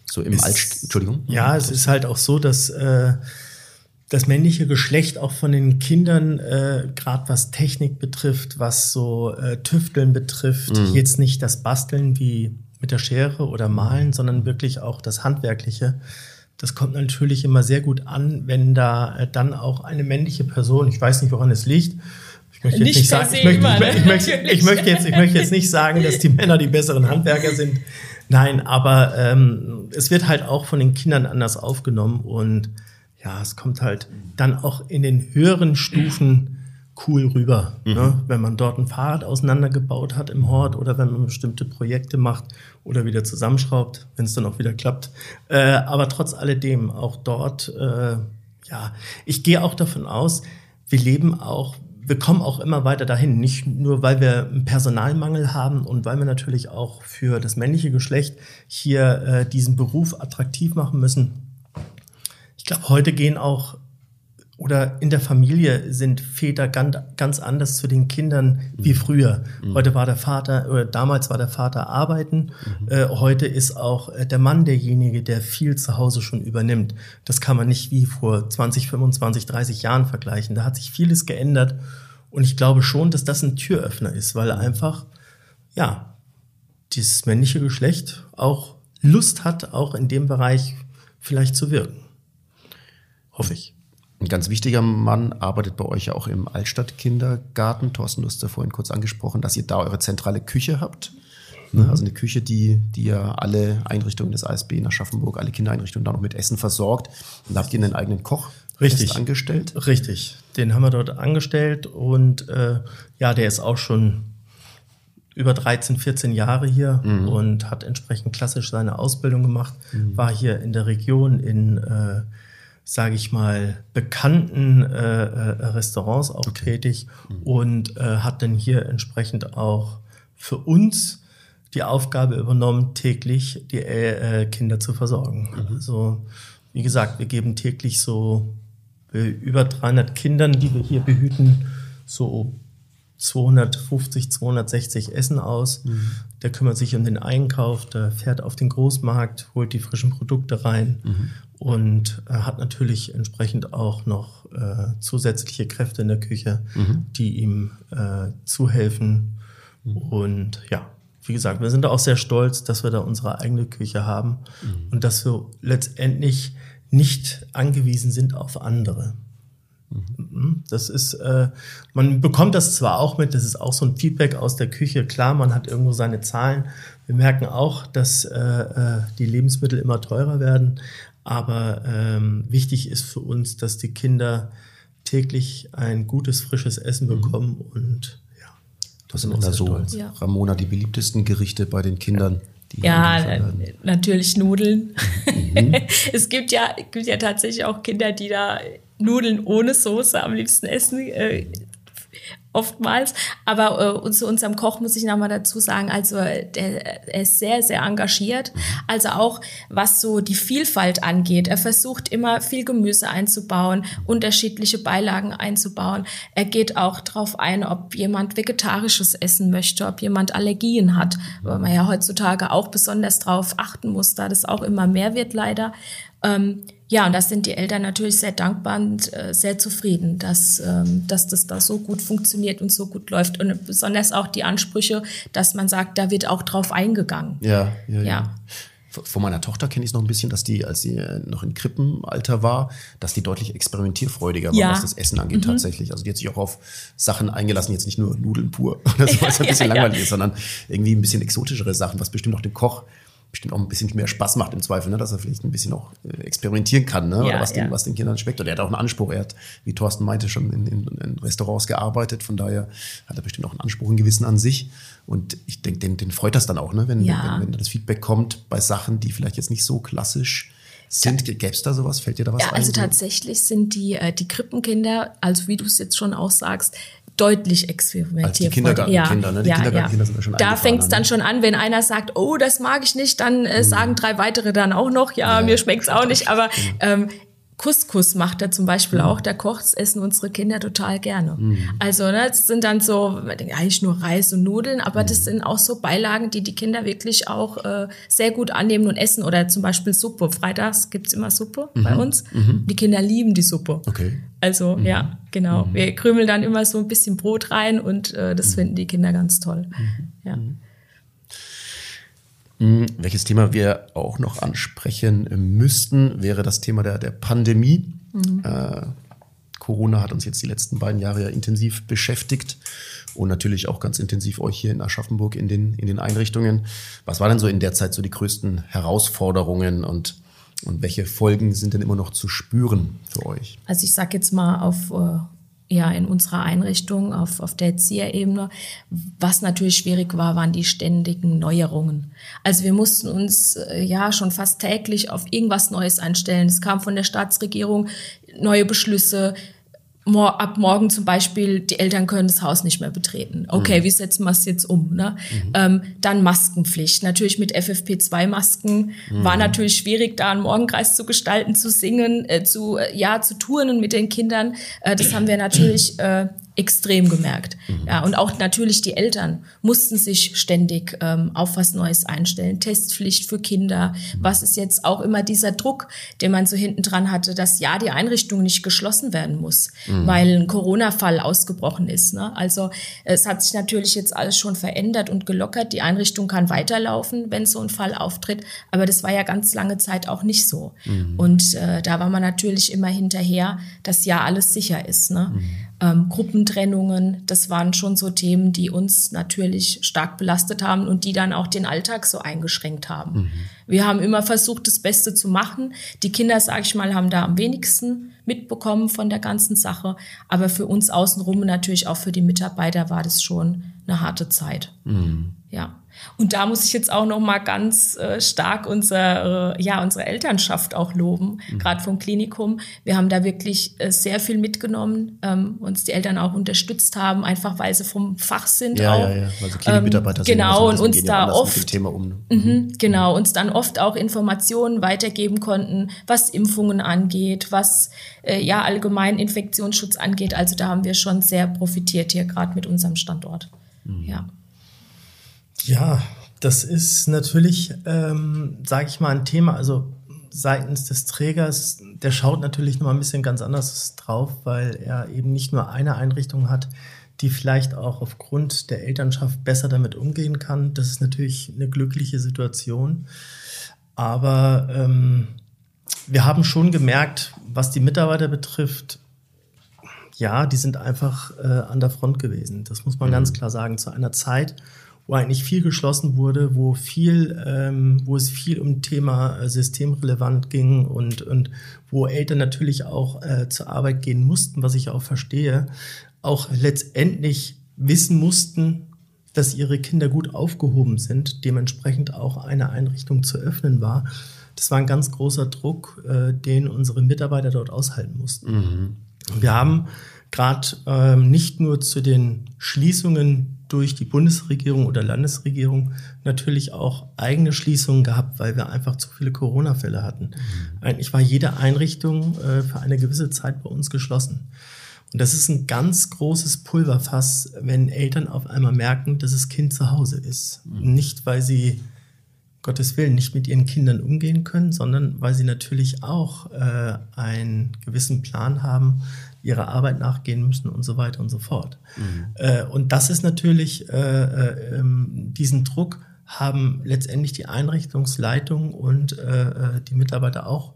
[0.05, 1.23] So im Alt, Entschuldigung.
[1.27, 3.15] Ja, es ist halt auch so, dass äh,
[4.11, 9.63] das männliche Geschlecht auch von den Kindern, äh, gerade was Technik betrifft, was so äh,
[9.63, 10.95] Tüfteln betrifft, mhm.
[10.95, 16.01] jetzt nicht das Basteln wie mit der Schere oder Malen, sondern wirklich auch das Handwerkliche.
[16.57, 20.89] Das kommt natürlich immer sehr gut an, wenn da äh, dann auch eine männliche Person,
[20.89, 21.97] ich weiß nicht, woran es liegt,
[22.53, 25.39] ich möchte, jetzt nicht sagen, ich, möchte, immer, ich, möchte, ich, möchte, jetzt, ich möchte
[25.39, 27.79] jetzt nicht sagen, dass die Männer die besseren Handwerker sind.
[28.29, 32.71] Nein, aber ähm, es wird halt auch von den Kindern anders aufgenommen und
[33.25, 36.57] ja, es kommt halt dann auch in den höheren Stufen
[37.07, 37.95] cool rüber, mhm.
[37.95, 38.23] ne?
[38.27, 42.45] wenn man dort ein Fahrrad auseinandergebaut hat im Hort oder wenn man bestimmte Projekte macht
[42.85, 45.11] oder wieder zusammenschraubt, wenn es dann auch wieder klappt.
[45.49, 48.17] Äh, aber trotz alledem, auch dort, äh,
[48.69, 48.93] ja,
[49.25, 50.43] ich gehe auch davon aus,
[50.89, 55.55] wir leben auch, wir kommen auch immer weiter dahin, nicht nur weil wir einen Personalmangel
[55.55, 60.75] haben und weil wir natürlich auch für das männliche Geschlecht hier äh, diesen Beruf attraktiv
[60.75, 61.50] machen müssen,
[62.71, 63.79] glaube, heute gehen auch
[64.57, 68.97] oder in der Familie sind Väter ganz, ganz anders zu den Kindern wie mhm.
[68.97, 69.45] früher.
[69.63, 69.75] Mhm.
[69.75, 72.53] Heute war der Vater, oder damals war der Vater arbeiten.
[72.81, 72.89] Mhm.
[72.89, 76.95] Äh, heute ist auch äh, der Mann derjenige, der viel zu Hause schon übernimmt.
[77.25, 80.55] Das kann man nicht wie vor 20, 25, 30 Jahren vergleichen.
[80.55, 81.77] Da hat sich vieles geändert.
[82.29, 85.07] Und ich glaube schon, dass das ein Türöffner ist, weil einfach,
[85.75, 86.15] ja,
[86.93, 90.77] dieses männliche Geschlecht auch Lust hat, auch in dem Bereich
[91.19, 92.10] vielleicht zu wirken.
[93.41, 93.75] Hoffe ich.
[94.21, 97.95] Ein ganz wichtiger Mann arbeitet bei euch ja auch im Altstadtkindergarten.
[97.95, 101.13] Thorsten, du hast ja vorhin kurz angesprochen, dass ihr da eure zentrale Küche habt.
[101.73, 101.89] Ne?
[101.89, 106.13] Also eine Küche, die, die ja alle Einrichtungen des ASB in Aschaffenburg, alle Kindereinrichtungen da
[106.13, 107.09] noch mit Essen versorgt.
[107.49, 108.51] Und da habt ihr einen eigenen Koch
[108.81, 109.17] Richtig.
[109.17, 109.75] angestellt?
[109.87, 110.37] Richtig.
[110.57, 112.81] Den haben wir dort angestellt und äh,
[113.19, 114.25] ja, der ist auch schon
[115.35, 117.29] über 13, 14 Jahre hier mhm.
[117.29, 120.17] und hat entsprechend klassisch seine Ausbildung gemacht, mhm.
[120.17, 122.23] war hier in der Region in äh,
[122.85, 126.73] sage ich mal, bekannten äh, äh, Restaurants auch okay.
[126.73, 127.43] tätig mhm.
[127.45, 129.99] und äh, hat dann hier entsprechend auch
[130.35, 131.23] für uns
[131.75, 135.51] die Aufgabe übernommen, täglich die äh, Kinder zu versorgen.
[135.53, 135.75] Mhm.
[135.77, 136.27] Also,
[136.73, 138.55] wie gesagt, wir geben täglich so
[139.13, 141.67] äh, über 300 Kindern, die wir hier behüten,
[142.07, 142.55] so
[143.21, 145.85] 250, 260 Essen aus.
[145.85, 146.11] Mhm.
[146.43, 150.65] Der kümmert sich um den Einkauf, der fährt auf den Großmarkt, holt die frischen Produkte
[150.65, 151.31] rein mhm
[151.61, 157.05] und äh, hat natürlich entsprechend auch noch äh, zusätzliche Kräfte in der Küche, mhm.
[157.13, 159.39] die ihm äh, zuhelfen.
[159.85, 159.97] Mhm.
[159.97, 160.91] Und ja,
[161.23, 164.89] wie gesagt, wir sind auch sehr stolz, dass wir da unsere eigene Küche haben mhm.
[164.91, 166.57] und dass wir letztendlich
[166.89, 169.13] nicht angewiesen sind auf andere.
[169.91, 170.63] Mhm.
[170.71, 171.49] Das ist, äh,
[171.95, 175.07] man bekommt das zwar auch mit, das ist auch so ein Feedback aus der Küche.
[175.07, 176.67] Klar, man hat irgendwo seine Zahlen.
[177.07, 180.81] Wir merken auch, dass äh, äh die Lebensmittel immer teurer werden.
[181.25, 184.51] Aber ähm, wichtig ist für uns, dass die Kinder
[185.05, 187.21] täglich ein gutes, frisches Essen mhm.
[187.21, 187.73] bekommen mhm.
[187.73, 188.47] und ja,
[189.09, 190.11] das sind immer so, ja.
[190.17, 192.41] Ramona, die beliebtesten Gerichte bei den Kindern.
[192.77, 194.95] ja, natürlich Nudeln.
[195.27, 195.75] Mhm.
[196.13, 198.61] es gibt ja, gibt ja tatsächlich auch Kinder, die da
[199.01, 200.99] Nudeln ohne Soße am liebsten essen.
[201.09, 201.47] Äh,
[202.53, 203.15] oftmals.
[203.45, 207.63] Aber äh, zu unserem Koch muss ich nochmal dazu sagen, also der, er ist sehr,
[207.63, 208.53] sehr engagiert.
[208.87, 211.49] Also auch was so die Vielfalt angeht.
[211.49, 216.07] Er versucht immer viel Gemüse einzubauen, unterschiedliche Beilagen einzubauen.
[216.35, 221.59] Er geht auch darauf ein, ob jemand vegetarisches essen möchte, ob jemand Allergien hat, weil
[221.59, 225.73] man ja heutzutage auch besonders drauf achten muss, da das auch immer mehr wird leider.
[226.23, 230.59] Ähm, ja, und das sind die Eltern natürlich sehr dankbar und äh, sehr zufrieden, dass,
[230.59, 233.41] ähm, dass das da so gut funktioniert und so gut läuft.
[233.41, 237.37] Und besonders auch die Ansprüche, dass man sagt, da wird auch drauf eingegangen.
[237.43, 237.95] Ja, ja.
[237.95, 238.03] ja.
[238.03, 238.35] ja.
[238.91, 241.45] Von meiner Tochter kenne ich es noch ein bisschen, dass die, als sie äh, noch
[241.45, 244.73] in Krippenalter war, dass die deutlich experimentierfreudiger war, ja.
[244.73, 245.49] was das Essen angeht mhm.
[245.49, 245.93] tatsächlich.
[245.93, 246.59] Also die hat sich auch auf
[246.97, 250.33] Sachen eingelassen, jetzt nicht nur Nudeln pur oder so, was ein bisschen langweilig ist, sondern
[250.67, 252.83] irgendwie ein bisschen exotischere Sachen, was bestimmt auch dem Koch
[253.31, 254.97] bestimmt auch ein bisschen mehr Spaß macht im Zweifel, ne?
[254.97, 257.17] dass er vielleicht ein bisschen auch äh, experimentieren kann, ne?
[257.17, 257.65] Ja, oder was, ja.
[257.65, 258.41] den, was den Kindern schmeckt.
[258.41, 259.13] Und er hat auch einen Anspruch.
[259.13, 262.23] Er hat, wie Thorsten meinte, schon in, in, in Restaurants gearbeitet.
[262.23, 262.69] Von daher
[263.07, 264.71] hat er bestimmt auch einen Anspruch, einen gewissen an sich.
[265.07, 266.89] Und ich denke, den, den freut das dann auch, ne?
[266.89, 267.39] wenn, ja.
[267.41, 270.53] wenn, wenn das Feedback kommt bei Sachen, die vielleicht jetzt nicht so klassisch
[270.93, 271.25] sind.
[271.25, 272.01] Gäbe es da sowas?
[272.01, 272.57] Fällt dir da was ja, ein?
[272.57, 276.77] Also tatsächlich sind die, äh, die Krippenkinder, also wie du es jetzt schon auch sagst,
[277.21, 278.27] deutlich experimentiert.
[278.27, 279.43] Als die Kindergartenkinder, ja, ne?
[279.43, 280.07] Die ja, Kindergartenkinder ja.
[280.07, 281.05] sind da schon Da fängt es dann ne?
[281.05, 283.65] schon an, wenn einer sagt, oh, das mag ich nicht, dann äh, mhm.
[283.65, 286.29] sagen drei weitere dann auch noch, ja, ja mir schmeckt's auch nicht.
[286.29, 286.77] Aber genau.
[286.81, 287.09] ähm,
[287.61, 289.05] Couscous macht er zum Beispiel mhm.
[289.05, 289.21] auch.
[289.21, 291.37] Der kocht, das essen unsere Kinder total gerne.
[291.39, 291.59] Mhm.
[291.79, 295.07] Also, ne, das sind dann so, eigentlich nur Reis und Nudeln, aber mhm.
[295.09, 298.97] das sind auch so Beilagen, die die Kinder wirklich auch äh, sehr gut annehmen und
[298.97, 299.23] essen.
[299.25, 300.31] Oder zum Beispiel Suppe.
[300.31, 302.01] Freitags gibt's immer Suppe bei mhm.
[302.01, 302.25] uns.
[302.33, 302.65] Mhm.
[302.67, 303.83] Die Kinder lieben die Suppe.
[303.87, 304.19] Okay.
[304.41, 305.69] Also, ja, genau.
[305.73, 309.13] Wir krümeln dann immer so ein bisschen Brot rein und äh, das finden die Kinder
[309.13, 309.69] ganz toll.
[310.25, 310.39] Ja.
[312.59, 317.93] Hm, welches Thema wir auch noch ansprechen müssten, wäre das Thema der, der Pandemie.
[318.13, 318.43] Mhm.
[318.45, 318.83] Äh,
[319.59, 322.59] Corona hat uns jetzt die letzten beiden Jahre ja intensiv beschäftigt
[323.15, 326.67] und natürlich auch ganz intensiv euch hier in Aschaffenburg in den, in den Einrichtungen.
[327.05, 330.17] Was waren denn so in der Zeit so die größten Herausforderungen und,
[330.65, 333.59] und welche Folgen sind denn immer noch zu spüren für euch?
[333.67, 335.19] Also ich sage jetzt mal auf äh,
[335.71, 338.51] ja in unserer Einrichtung auf, auf der Erzieherebene.
[339.19, 342.11] Was natürlich schwierig war, waren die ständigen Neuerungen.
[342.43, 346.49] Also wir mussten uns äh, ja schon fast täglich auf irgendwas Neues einstellen.
[346.49, 347.89] Es kam von der Staatsregierung
[348.39, 349.35] neue Beschlüsse,
[350.07, 353.47] ab morgen zum Beispiel, die Eltern können das Haus nicht mehr betreten.
[353.49, 353.85] Okay, mhm.
[353.85, 354.95] wie setzen wir es jetzt um?
[354.95, 355.17] Ne?
[355.31, 355.53] Mhm.
[355.55, 357.03] Ähm, dann Maskenpflicht.
[357.03, 359.25] Natürlich mit FFP2-Masken mhm.
[359.25, 363.35] war natürlich schwierig, da einen Morgenkreis zu gestalten, zu singen, äh, zu, äh, ja, zu
[363.35, 364.55] turnen mit den Kindern.
[364.81, 366.29] Äh, das haben wir natürlich äh,
[366.61, 367.57] extrem gemerkt.
[367.69, 367.89] Mhm.
[367.89, 372.61] Ja, und auch natürlich die Eltern mussten sich ständig ähm, auf was Neues einstellen.
[372.61, 373.89] Testpflicht für Kinder.
[373.89, 374.19] Mhm.
[374.21, 375.89] Was ist jetzt auch immer dieser Druck,
[376.21, 380.07] den man so hinten dran hatte, dass ja die Einrichtung nicht geschlossen werden muss, mhm.
[380.07, 382.13] weil ein Corona-Fall ausgebrochen ist.
[382.13, 382.37] Ne?
[382.37, 382.71] Also
[383.05, 385.73] es hat sich natürlich jetzt alles schon verändert und gelockert.
[385.73, 388.45] Die Einrichtung kann weiterlaufen, wenn so ein Fall auftritt.
[388.71, 390.73] Aber das war ja ganz lange Zeit auch nicht so.
[390.85, 391.15] Mhm.
[391.17, 395.11] Und äh, da war man natürlich immer hinterher, dass ja alles sicher ist.
[395.11, 395.33] Ne?
[395.83, 401.13] Ähm, Gruppentrennungen, das waren schon so Themen, die uns natürlich stark belastet haben und die
[401.13, 403.23] dann auch den Alltag so eingeschränkt haben.
[403.23, 403.31] Mhm.
[403.67, 405.73] Wir haben immer versucht, das Beste zu machen.
[406.03, 409.97] Die Kinder, sage ich mal, haben da am wenigsten mitbekommen von der ganzen Sache.
[410.29, 414.73] Aber für uns außenrum, natürlich auch für die Mitarbeiter, war das schon eine harte Zeit.
[414.85, 415.33] Mhm.
[415.51, 415.80] Ja.
[416.17, 420.07] Und da muss ich jetzt auch noch mal ganz äh, stark unsere, äh, ja, unsere
[420.07, 421.59] Elternschaft auch loben, mhm.
[421.59, 422.61] gerade vom Klinikum.
[422.85, 427.25] Wir haben da wirklich äh, sehr viel mitgenommen, ähm, uns die Eltern auch unterstützt haben,
[427.25, 428.79] einfach weil sie vom Fach sind.
[428.79, 429.01] Ja, auch.
[429.01, 430.35] ja, ja, weil sie Klinikmitarbeiter ähm, sind.
[430.37, 432.09] Genau, und uns da oft, Thema um.
[432.09, 432.15] Ne?
[432.31, 437.91] Mhm, mhm, genau, uns dann oft auch Informationen weitergeben konnten, was Impfungen angeht, was
[438.23, 440.35] äh, ja allgemein Infektionsschutz angeht.
[440.35, 443.49] Also da haben wir schon sehr profitiert hier gerade mit unserem Standort.
[443.85, 444.05] Mhm.
[444.05, 444.27] Ja.
[445.65, 446.03] Ja,
[446.41, 449.55] das ist natürlich, ähm, sage ich mal, ein Thema.
[449.55, 449.93] Also
[450.31, 455.09] seitens des Trägers, der schaut natürlich noch mal ein bisschen ganz anders drauf, weil er
[455.09, 456.69] eben nicht nur eine Einrichtung hat,
[457.21, 460.73] die vielleicht auch aufgrund der Elternschaft besser damit umgehen kann.
[460.73, 463.07] Das ist natürlich eine glückliche Situation.
[463.95, 465.29] Aber ähm,
[466.07, 469.01] wir haben schon gemerkt, was die Mitarbeiter betrifft,
[470.17, 472.65] ja, die sind einfach äh, an der Front gewesen.
[472.65, 473.13] Das muss man mhm.
[473.13, 473.79] ganz klar sagen.
[473.79, 474.57] Zu einer Zeit,
[475.11, 480.51] wo eigentlich viel geschlossen wurde, wo viel, ähm, wo es viel um Thema äh, systemrelevant
[480.51, 481.51] ging und, und
[481.91, 485.67] wo Eltern natürlich auch äh, zur Arbeit gehen mussten, was ich auch verstehe,
[486.23, 488.87] auch letztendlich wissen mussten,
[489.33, 494.05] dass ihre Kinder gut aufgehoben sind, dementsprechend auch eine Einrichtung zu öffnen war.
[494.55, 498.53] Das war ein ganz großer Druck, äh, den unsere Mitarbeiter dort aushalten mussten.
[498.53, 498.97] Mhm.
[499.41, 499.89] Wir haben
[500.31, 505.93] gerade ähm, nicht nur zu den Schließungen durch die Bundesregierung oder Landesregierung
[506.25, 510.27] natürlich auch eigene Schließungen gehabt, weil wir einfach zu viele Corona-Fälle hatten.
[510.27, 510.79] Mhm.
[510.83, 514.49] Eigentlich war jede Einrichtung äh, für eine gewisse Zeit bei uns geschlossen.
[515.13, 519.73] Und das ist ein ganz großes Pulverfass, wenn Eltern auf einmal merken, dass das Kind
[519.73, 520.63] zu Hause ist.
[520.67, 520.95] Mhm.
[520.95, 521.81] Nicht, weil sie
[522.63, 527.73] Gottes Willen nicht mit ihren Kindern umgehen können, sondern weil sie natürlich auch äh, einen
[527.87, 529.03] gewissen Plan haben,
[529.43, 531.79] ihrer Arbeit nachgehen müssen und so weiter und so fort.
[531.97, 532.27] Mhm.
[532.35, 539.19] Äh, und das ist natürlich, äh, äh, ähm, diesen Druck haben letztendlich die Einrichtungsleitung und
[539.19, 540.75] äh, äh, die Mitarbeiter auch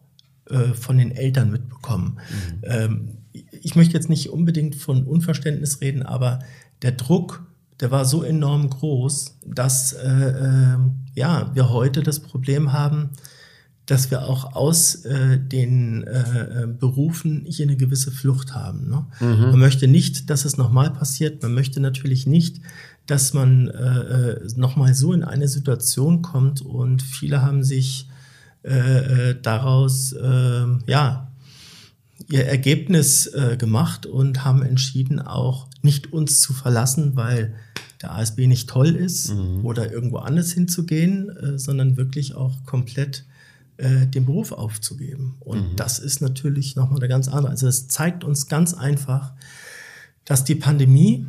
[0.50, 2.18] äh, von den Eltern mitbekommen.
[2.18, 2.60] Mhm.
[2.62, 6.40] Ähm, ich möchte jetzt nicht unbedingt von Unverständnis reden, aber
[6.82, 7.46] der Druck,
[7.80, 9.96] der war so enorm groß, dass
[11.14, 13.10] ja, wir heute das Problem haben,
[13.86, 18.88] dass wir auch aus äh, den äh, äh, Berufen hier eine gewisse Flucht haben.
[18.88, 19.06] Ne?
[19.20, 19.50] Mhm.
[19.50, 21.42] Man möchte nicht, dass es nochmal passiert.
[21.42, 22.60] Man möchte natürlich nicht,
[23.06, 28.08] dass man äh, äh nochmal so in eine Situation kommt und viele haben sich
[28.62, 31.30] äh, äh, daraus äh, ja
[32.30, 37.54] ihr Ergebnis äh, gemacht und haben entschieden, auch nicht uns zu verlassen, weil
[38.00, 39.64] der ASB nicht toll ist mhm.
[39.64, 43.24] oder irgendwo anders hinzugehen, äh, sondern wirklich auch komplett
[43.76, 45.36] äh, den Beruf aufzugeben.
[45.40, 45.76] Und mhm.
[45.76, 47.50] das ist natürlich nochmal eine ganz andere.
[47.50, 49.32] Also es zeigt uns ganz einfach,
[50.24, 51.26] dass die Pandemie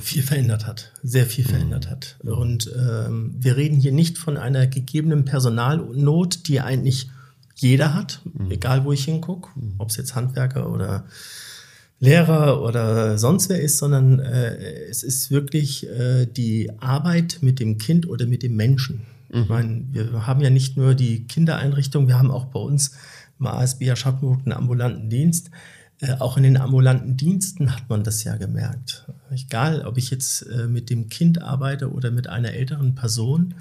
[0.00, 1.50] viel verändert hat, sehr viel mhm.
[1.50, 2.18] verändert hat.
[2.22, 7.08] Und ähm, wir reden hier nicht von einer gegebenen Personalnot, die eigentlich
[7.54, 8.50] jeder hat, mhm.
[8.50, 9.74] egal wo ich hingucke, mhm.
[9.78, 11.04] ob es jetzt Handwerker oder
[11.98, 14.56] Lehrer oder sonst wer ist, sondern äh,
[14.90, 19.06] es ist wirklich äh, die Arbeit mit dem Kind oder mit dem Menschen.
[19.36, 19.42] Mhm.
[19.42, 22.92] Ich meine, wir haben ja nicht nur die Kindereinrichtung, wir haben auch bei uns
[23.38, 25.50] im ASB Aschaffenburg einen ambulanten Dienst.
[26.00, 29.06] Äh, auch in den ambulanten Diensten hat man das ja gemerkt.
[29.30, 33.54] Egal, ob ich jetzt äh, mit dem Kind arbeite oder mit einer älteren Person,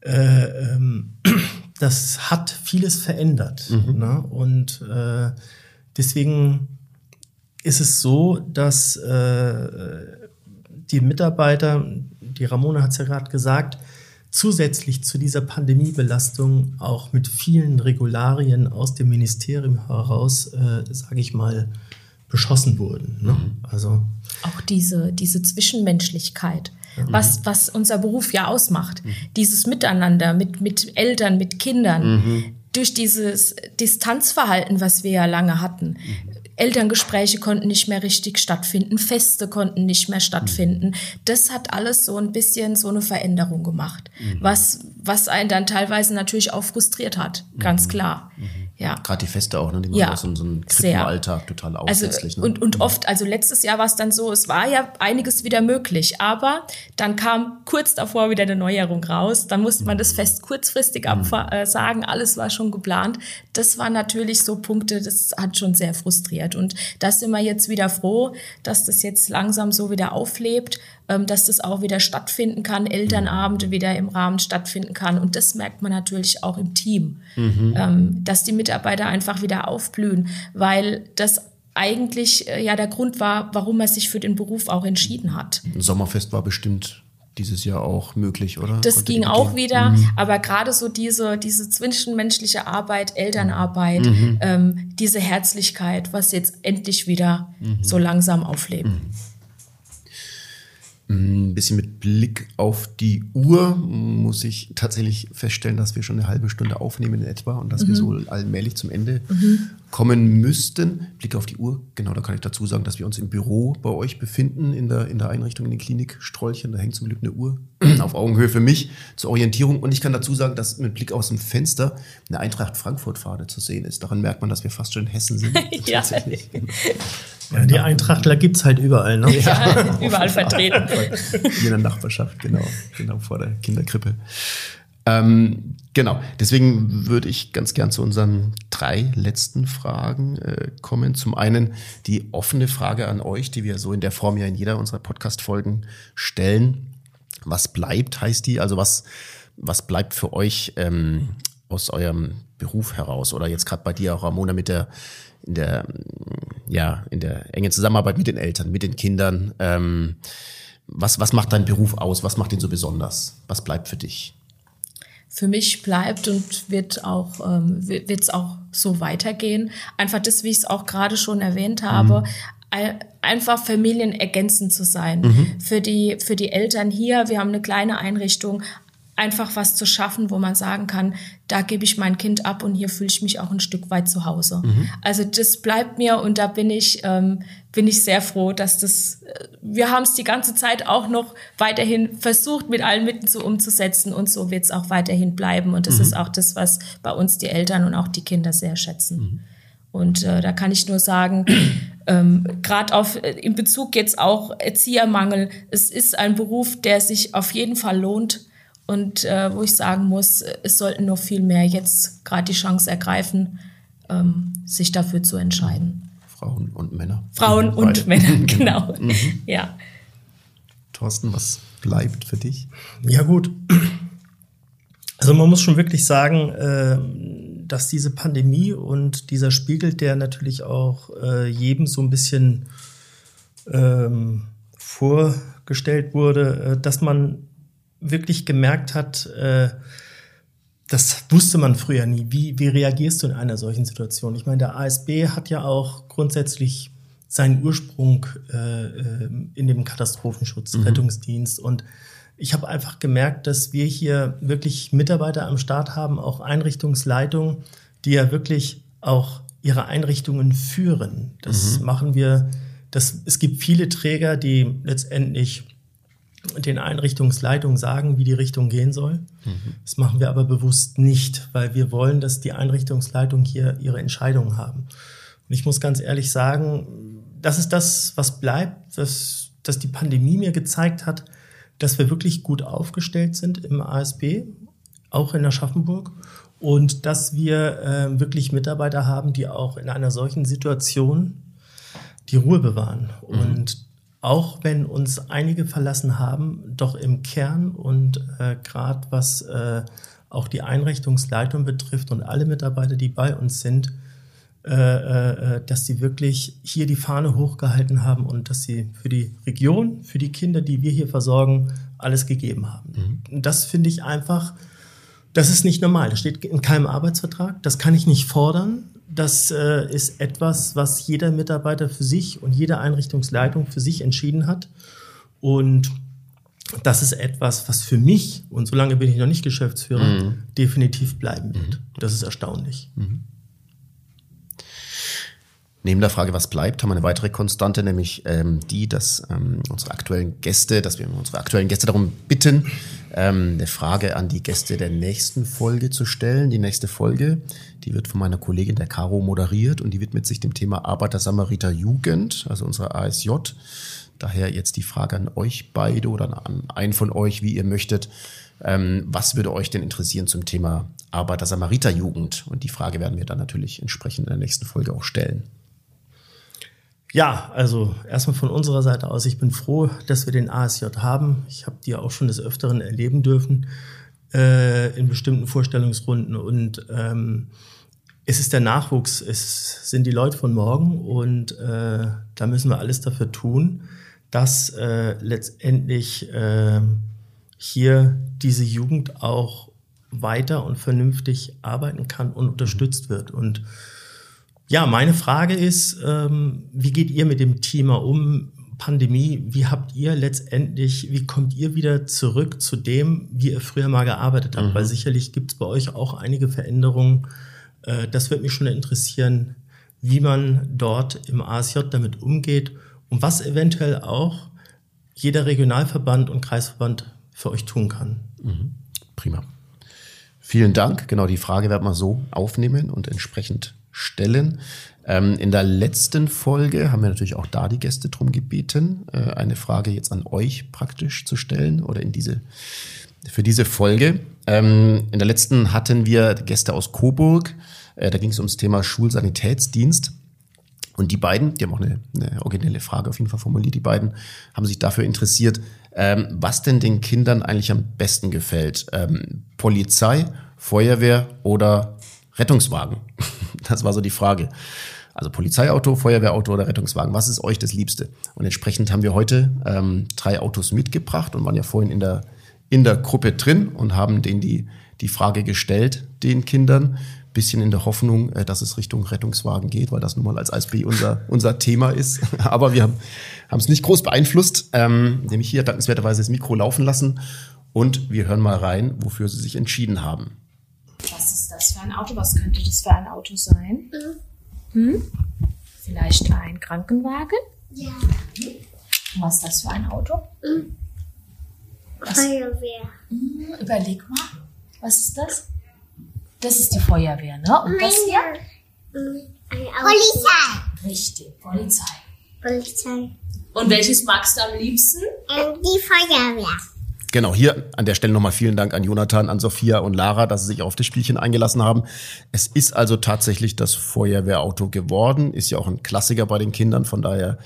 [0.00, 1.14] äh, ähm,
[1.78, 3.70] das hat vieles verändert.
[3.70, 3.98] Mhm.
[3.98, 4.22] Ne?
[4.22, 5.30] Und äh,
[5.96, 6.68] deswegen
[7.62, 10.06] ist es so, dass äh,
[10.90, 11.84] die Mitarbeiter,
[12.20, 13.78] die Ramona hat es ja gerade gesagt,
[14.32, 21.34] zusätzlich zu dieser Pandemiebelastung auch mit vielen Regularien aus dem Ministerium heraus, äh, sage ich
[21.34, 21.68] mal,
[22.28, 23.18] beschossen wurden.
[23.20, 23.32] Ne?
[23.32, 23.56] Mhm.
[23.62, 24.02] Also
[24.42, 27.12] auch diese, diese Zwischenmenschlichkeit, mhm.
[27.12, 29.04] was, was unser Beruf ja ausmacht.
[29.04, 29.10] Mhm.
[29.36, 32.44] Dieses Miteinander mit, mit Eltern, mit Kindern, mhm.
[32.72, 35.98] durch dieses Distanzverhalten, was wir ja lange hatten,
[36.56, 40.94] Elterngespräche konnten nicht mehr richtig stattfinden, Feste konnten nicht mehr stattfinden.
[41.24, 44.38] Das hat alles so ein bisschen so eine Veränderung gemacht, mhm.
[44.40, 47.90] was, was einen dann teilweise natürlich auch frustriert hat, ganz mhm.
[47.90, 48.32] klar.
[48.36, 48.68] Mhm.
[48.82, 48.96] Ja.
[49.02, 49.80] Gerade die Feste auch, ne?
[49.80, 52.36] die machen ja, auch so, so einen Krippenalltag total aussätzlich.
[52.36, 52.46] Also, ne?
[52.46, 55.60] und, und oft, also letztes Jahr war es dann so, es war ja einiges wieder
[55.60, 56.66] möglich, aber
[56.96, 59.46] dann kam kurz davor wieder eine Neuerung raus.
[59.46, 62.08] Dann musste man das Fest kurzfristig absagen, mhm.
[62.08, 63.18] alles war schon geplant.
[63.52, 66.54] Das waren natürlich so Punkte, das hat schon sehr frustriert.
[66.56, 70.80] Und da sind wir jetzt wieder froh, dass das jetzt langsam so wieder auflebt
[71.26, 75.18] dass das auch wieder stattfinden kann, Elternabende wieder im Rahmen stattfinden kann.
[75.18, 77.74] Und das merkt man natürlich auch im Team, mhm.
[77.76, 81.42] Ähm, dass die Mitarbeiter einfach wieder aufblühen, weil das
[81.74, 85.62] eigentlich äh, ja der Grund war, warum er sich für den Beruf auch entschieden hat.
[85.74, 87.02] Ein Sommerfest war bestimmt
[87.38, 88.78] dieses Jahr auch möglich, oder?
[88.82, 90.10] Das Konnte ging auch wieder, mhm.
[90.16, 94.38] aber gerade so diese, diese zwischenmenschliche Arbeit, Elternarbeit, mhm.
[94.42, 97.78] ähm, diese Herzlichkeit, was jetzt endlich wieder mhm.
[97.82, 98.90] so langsam auflebt.
[101.12, 106.28] Ein bisschen mit Blick auf die Uhr muss ich tatsächlich feststellen, dass wir schon eine
[106.28, 107.88] halbe Stunde aufnehmen in etwa und dass mhm.
[107.88, 109.70] wir so allmählich zum Ende mhm.
[109.92, 111.12] Kommen müssten.
[111.18, 113.74] Blick auf die Uhr, genau, da kann ich dazu sagen, dass wir uns im Büro
[113.80, 116.72] bei euch befinden, in der, in der Einrichtung in der Klinik Strolchen.
[116.72, 117.60] Da hängt zum Glück eine Uhr
[118.00, 119.80] auf Augenhöhe für mich zur Orientierung.
[119.80, 121.94] Und ich kann dazu sagen, dass mit Blick aus dem Fenster
[122.28, 124.02] eine Eintracht Frankfurt-Fahne zu sehen ist.
[124.02, 125.56] Daran merkt man, dass wir fast schon in Hessen sind.
[125.86, 126.02] ja.
[127.52, 129.30] Ja, die Eintrachtler gibt es halt überall, ne?
[129.40, 130.88] Ja, überall vertreten.
[131.42, 134.14] In der Nachbarschaft, genau, genau vor der Kinderkrippe.
[135.04, 141.14] Ähm, genau, deswegen würde ich ganz gern zu unseren drei letzten Fragen äh, kommen.
[141.14, 141.74] Zum einen
[142.06, 145.00] die offene Frage an euch, die wir so in der Form ja in jeder unserer
[145.00, 146.86] Podcast-Folgen stellen.
[147.44, 148.60] Was bleibt, heißt die?
[148.60, 149.04] Also was,
[149.56, 151.30] was bleibt für euch ähm,
[151.68, 153.34] aus eurem Beruf heraus?
[153.34, 154.88] Oder jetzt gerade bei dir auch, Ramona, mit der
[155.44, 155.84] in der,
[156.68, 159.54] ja, in der engen Zusammenarbeit mit den Eltern, mit den Kindern.
[159.58, 160.16] Ähm,
[160.86, 162.22] was, was macht dein Beruf aus?
[162.22, 163.40] Was macht ihn so besonders?
[163.48, 164.34] Was bleibt für dich?
[165.34, 169.70] Für mich bleibt und wird auch ähm, wird es auch so weitergehen.
[169.96, 172.98] Einfach das, wie ich es auch gerade schon erwähnt habe, mhm.
[173.22, 175.22] einfach familienergänzend zu sein.
[175.22, 175.58] Mhm.
[175.58, 177.30] Für die für die Eltern hier.
[177.30, 178.62] Wir haben eine kleine Einrichtung,
[179.22, 181.14] einfach was zu schaffen, wo man sagen kann,
[181.46, 184.08] da gebe ich mein Kind ab und hier fühle ich mich auch ein Stück weit
[184.08, 184.62] zu Hause.
[184.64, 184.88] Mhm.
[185.00, 189.22] Also das bleibt mir und da bin ich, ähm, bin ich sehr froh, dass das,
[189.22, 193.44] äh, wir haben es die ganze Zeit auch noch weiterhin versucht, mit allen Mitteln so
[193.44, 196.02] umzusetzen und so wird es auch weiterhin bleiben und das mhm.
[196.02, 199.18] ist auch das, was bei uns die Eltern und auch die Kinder sehr schätzen.
[199.18, 199.40] Mhm.
[199.92, 201.44] Und äh, da kann ich nur sagen,
[202.08, 207.34] ähm, gerade auf äh, in Bezug jetzt auch Erziehermangel, es ist ein Beruf, der sich
[207.34, 208.46] auf jeden Fall lohnt
[208.86, 212.90] und äh, wo ich sagen muss, es sollten noch viel mehr jetzt gerade die Chance
[212.90, 213.58] ergreifen,
[214.08, 216.10] ähm, sich dafür zu entscheiden.
[216.26, 217.22] Frauen und Männer.
[217.32, 218.94] Frauen mhm, und Männer, genau.
[218.98, 219.14] Mhm.
[219.46, 219.76] Ja.
[220.92, 222.68] Thorsten, was bleibt für dich?
[223.02, 223.50] Ja gut.
[225.18, 226.98] Also man muss schon wirklich sagen, äh,
[227.68, 232.66] dass diese Pandemie und dieser Spiegel, der natürlich auch äh, jedem so ein bisschen
[233.70, 237.48] ähm, vorgestellt wurde, äh, dass man
[238.02, 239.70] wirklich gemerkt hat, äh,
[240.88, 242.26] das wusste man früher nie.
[242.28, 244.34] Wie, wie reagierst du in einer solchen Situation?
[244.34, 246.90] Ich meine, der ASB hat ja auch grundsätzlich
[247.28, 250.82] seinen Ursprung äh, äh, in dem Katastrophenschutz, mhm.
[250.82, 251.60] Rettungsdienst.
[251.60, 251.82] Und
[252.36, 257.64] ich habe einfach gemerkt, dass wir hier wirklich Mitarbeiter am Start haben, auch Einrichtungsleitungen,
[258.04, 261.30] die ja wirklich auch ihre Einrichtungen führen.
[261.40, 261.86] Das mhm.
[261.86, 262.50] machen wir.
[262.90, 265.64] Das, es gibt viele Träger, die letztendlich
[266.58, 269.20] den Einrichtungsleitungen sagen, wie die Richtung gehen soll.
[269.44, 269.74] Mhm.
[269.84, 274.56] Das machen wir aber bewusst nicht, weil wir wollen, dass die Einrichtungsleitungen hier ihre Entscheidungen
[274.56, 274.80] haben.
[275.48, 280.36] Und ich muss ganz ehrlich sagen, das ist das, was bleibt, dass, dass die Pandemie
[280.36, 281.24] mir gezeigt hat,
[281.78, 284.44] dass wir wirklich gut aufgestellt sind im ASB,
[285.10, 286.12] auch in Aschaffenburg.
[286.58, 291.42] Und dass wir äh, wirklich Mitarbeiter haben, die auch in einer solchen Situation
[292.28, 293.10] die Ruhe bewahren.
[293.28, 293.38] Mhm.
[293.40, 293.91] Und
[294.22, 299.82] auch wenn uns einige verlassen haben, doch im Kern und äh, gerade was äh,
[300.30, 303.92] auch die Einrichtungsleitung betrifft und alle Mitarbeiter, die bei uns sind,
[304.64, 304.74] äh,
[305.56, 310.04] äh, dass sie wirklich hier die Fahne hochgehalten haben und dass sie für die Region,
[310.04, 313.20] für die Kinder, die wir hier versorgen, alles gegeben haben.
[313.28, 313.42] Mhm.
[313.42, 314.54] Das finde ich einfach,
[315.32, 316.10] das ist nicht normal.
[316.10, 317.60] Das steht in keinem Arbeitsvertrag.
[317.64, 322.52] Das kann ich nicht fordern das äh, ist etwas, was jeder Mitarbeiter für sich und
[322.52, 324.68] jede Einrichtungsleitung für sich entschieden hat.
[325.40, 325.90] Und
[326.82, 330.34] das ist etwas, was für mich, und solange bin ich noch nicht Geschäftsführer, mhm.
[330.56, 331.74] definitiv bleiben wird.
[331.74, 331.98] Mhm.
[331.98, 332.90] Das ist erstaunlich.
[332.94, 333.24] Mhm.
[335.84, 339.62] Neben der Frage, was bleibt, haben wir eine weitere Konstante, nämlich ähm, die, dass ähm,
[339.68, 342.66] unsere aktuellen Gäste, dass wir unsere aktuellen Gäste darum bitten,
[343.12, 346.50] ähm, eine Frage an die Gäste der nächsten Folge zu stellen.
[346.50, 347.38] Die nächste Folge,
[347.82, 351.72] die wird von meiner Kollegin der Caro moderiert und die widmet sich dem Thema Arbeiter-Samariter
[351.72, 353.30] Jugend, also unserer ASJ.
[354.20, 358.08] Daher jetzt die Frage an euch beide oder an einen von euch, wie ihr möchtet.
[358.62, 362.44] Ähm, was würde euch denn interessieren zum Thema Arbeiter-Samariter-Jugend?
[362.46, 365.42] Und die Frage werden wir dann natürlich entsprechend in der nächsten Folge auch stellen.
[367.12, 371.44] Ja, also erstmal von unserer Seite aus, ich bin froh, dass wir den ASJ haben.
[371.46, 373.66] Ich habe die auch schon des Öfteren erleben dürfen
[374.32, 377.48] äh, in bestimmten Vorstellungsrunden und ähm,
[378.24, 382.78] es ist der Nachwuchs, es sind die Leute von morgen und äh, da müssen wir
[382.78, 383.82] alles dafür tun,
[384.30, 386.80] dass äh, letztendlich äh,
[387.58, 389.70] hier diese Jugend auch
[390.10, 393.32] weiter und vernünftig arbeiten kann und unterstützt wird.
[393.32, 393.62] Und
[394.68, 398.52] ja, meine Frage ist, ähm, wie geht ihr mit dem Thema um?
[398.78, 403.86] Pandemie, wie habt ihr letztendlich, wie kommt ihr wieder zurück zu dem, wie ihr früher
[403.86, 404.70] mal gearbeitet habt?
[404.70, 404.74] Mhm.
[404.74, 407.28] Weil sicherlich gibt es bei euch auch einige Veränderungen.
[407.82, 409.54] Äh, das würde mich schon interessieren,
[410.00, 412.72] wie man dort im ASJ damit umgeht
[413.08, 414.48] und was eventuell auch
[415.14, 418.18] jeder Regionalverband und Kreisverband für euch tun kann.
[418.42, 418.74] Mhm.
[419.14, 419.44] Prima.
[420.40, 421.06] Vielen Dank.
[421.06, 424.58] Genau die Frage werden wir so aufnehmen und entsprechend stellen.
[425.04, 429.32] Ähm, in der letzten Folge haben wir natürlich auch da die Gäste drum gebeten, äh,
[429.32, 432.40] eine Frage jetzt an euch praktisch zu stellen oder in diese,
[433.28, 434.20] für diese Folge.
[434.46, 437.54] Ähm, in der letzten hatten wir Gäste aus Coburg.
[437.96, 440.12] Äh, da ging es ums Thema Schulsanitätsdienst.
[440.96, 443.80] Und die beiden, die haben auch eine, eine originelle Frage auf jeden Fall formuliert, die
[443.80, 444.14] beiden
[444.54, 445.60] haben sich dafür interessiert,
[445.94, 448.86] ähm, was denn den Kindern eigentlich am besten gefällt.
[448.92, 450.26] Ähm, Polizei,
[450.56, 451.96] Feuerwehr oder
[452.36, 452.98] Rettungswagen?
[453.68, 454.48] Das war so die Frage.
[455.14, 458.08] Also Polizeiauto, Feuerwehrauto oder Rettungswagen, was ist euch das Liebste?
[458.34, 462.22] Und entsprechend haben wir heute ähm, drei Autos mitgebracht und waren ja vorhin in der,
[462.70, 464.66] in der Gruppe drin und haben denen die,
[465.00, 466.98] die Frage gestellt, den Kindern,
[467.32, 470.50] bisschen in der Hoffnung, äh, dass es Richtung Rettungswagen geht, weil das nun mal als
[470.50, 472.20] ISB unser, unser Thema ist.
[472.38, 472.96] Aber wir haben
[473.50, 477.20] es nicht groß beeinflusst, ähm, nämlich hier dankenswerterweise das Mikro laufen lassen
[477.72, 480.41] und wir hören mal rein, wofür sie sich entschieden haben.
[481.62, 482.16] Das für ein Auto?
[482.16, 483.88] Was könnte das für ein Auto sein?
[483.92, 484.72] Mhm.
[484.72, 485.12] Hm?
[485.80, 487.38] Vielleicht ein Krankenwagen?
[487.70, 487.92] Ja.
[489.20, 490.14] Was ist das für ein Auto?
[490.42, 490.76] Mhm.
[492.00, 492.88] Feuerwehr.
[493.10, 494.42] Hm, überleg mal.
[494.80, 495.48] Was ist das?
[496.40, 497.62] Das ist die Feuerwehr, ne?
[497.64, 498.18] Und das hier?
[499.48, 500.84] Polizei.
[500.84, 501.94] Richtig, Polizei.
[502.40, 503.10] Polizei.
[503.54, 505.02] Und welches magst du am liebsten?
[505.30, 506.71] Ähm, die Feuerwehr.
[507.12, 510.42] Genau, hier an der Stelle nochmal vielen Dank an Jonathan, an Sophia und Lara, dass
[510.42, 511.82] sie sich auf das Spielchen eingelassen haben.
[512.32, 516.86] Es ist also tatsächlich das Feuerwehrauto geworden, ist ja auch ein Klassiker bei den Kindern,
[516.86, 517.36] von daher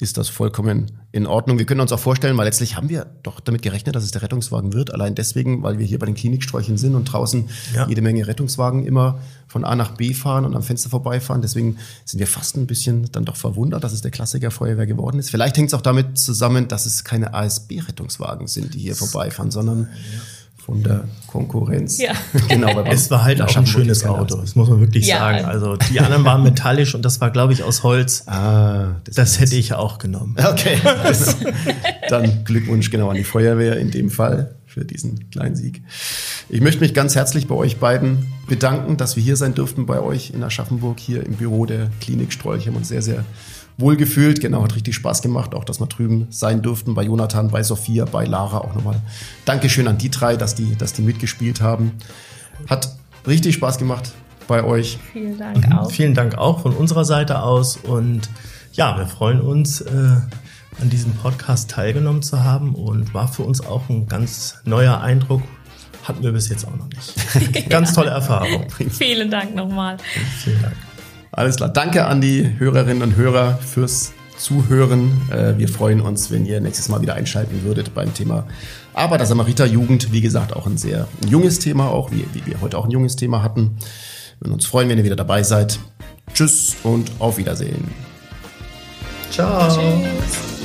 [0.00, 1.58] ist das vollkommen in Ordnung.
[1.58, 4.22] Wir können uns auch vorstellen, weil letztlich haben wir doch damit gerechnet, dass es der
[4.22, 4.94] Rettungswagen wird.
[4.94, 7.88] Allein deswegen, weil wir hier bei den Kliniksträuchen sind und draußen ja.
[7.88, 9.18] jede Menge Rettungswagen immer
[9.48, 11.42] von A nach B fahren und am Fenster vorbeifahren.
[11.42, 15.18] Deswegen sind wir fast ein bisschen dann doch verwundert, dass es der Klassiker Feuerwehr geworden
[15.18, 15.30] ist.
[15.30, 19.88] Vielleicht hängt es auch damit zusammen, dass es keine ASB-Rettungswagen sind, die hier vorbeifahren, sondern
[19.90, 20.20] ja
[20.68, 21.96] von der Konkurrenz.
[21.96, 22.12] Ja.
[22.48, 25.18] genau, es war halt auch ein schönes Auto, das muss man wirklich ja.
[25.18, 25.46] sagen.
[25.46, 28.28] Also die anderen waren metallisch und das war, glaube ich, aus Holz.
[28.28, 30.36] Ah, das, das hätte ich auch genommen.
[30.38, 30.76] Okay.
[32.10, 35.82] Dann Glückwunsch genau an die Feuerwehr in dem Fall für diesen kleinen Sieg.
[36.50, 40.00] Ich möchte mich ganz herzlich bei euch beiden bedanken, dass wir hier sein durften bei
[40.00, 42.66] euch in Aschaffenburg, hier im Büro der Klinik Strolch.
[42.66, 43.24] Wir haben uns sehr, sehr
[43.78, 44.40] wohlgefühlt.
[44.40, 48.04] Genau, hat richtig Spaß gemacht, auch dass wir drüben sein durften, bei Jonathan, bei Sophia,
[48.04, 49.00] bei Lara auch nochmal.
[49.44, 51.92] Dankeschön an die drei, dass die, dass die mitgespielt haben.
[52.68, 52.94] Hat
[53.26, 54.12] richtig Spaß gemacht
[54.46, 54.98] bei euch.
[55.12, 55.72] Vielen Dank mhm.
[55.72, 55.90] auch.
[55.90, 58.28] Vielen Dank auch von unserer Seite aus und
[58.72, 60.16] ja, wir freuen uns, äh,
[60.80, 65.42] an diesem Podcast teilgenommen zu haben und war für uns auch ein ganz neuer Eindruck.
[66.04, 67.68] Hatten wir bis jetzt auch noch nicht.
[67.68, 68.66] ganz tolle Erfahrung.
[68.90, 69.98] Vielen Dank nochmal.
[70.42, 70.76] Vielen Dank.
[71.38, 71.68] Alles klar.
[71.68, 75.12] Danke an die Hörerinnen und Hörer fürs Zuhören.
[75.30, 78.44] Äh, wir freuen uns, wenn ihr nächstes Mal wieder einschalten würdet beim Thema
[78.92, 80.10] Aber das Samariter-Jugend.
[80.10, 83.14] Wie gesagt, auch ein sehr junges Thema, auch wie, wie wir heute auch ein junges
[83.14, 83.76] Thema hatten.
[84.40, 85.78] Wir würden uns freuen, wenn ihr wieder dabei seid.
[86.34, 87.86] Tschüss und auf Wiedersehen.
[89.30, 89.68] Ciao.
[89.68, 90.57] Tschüss.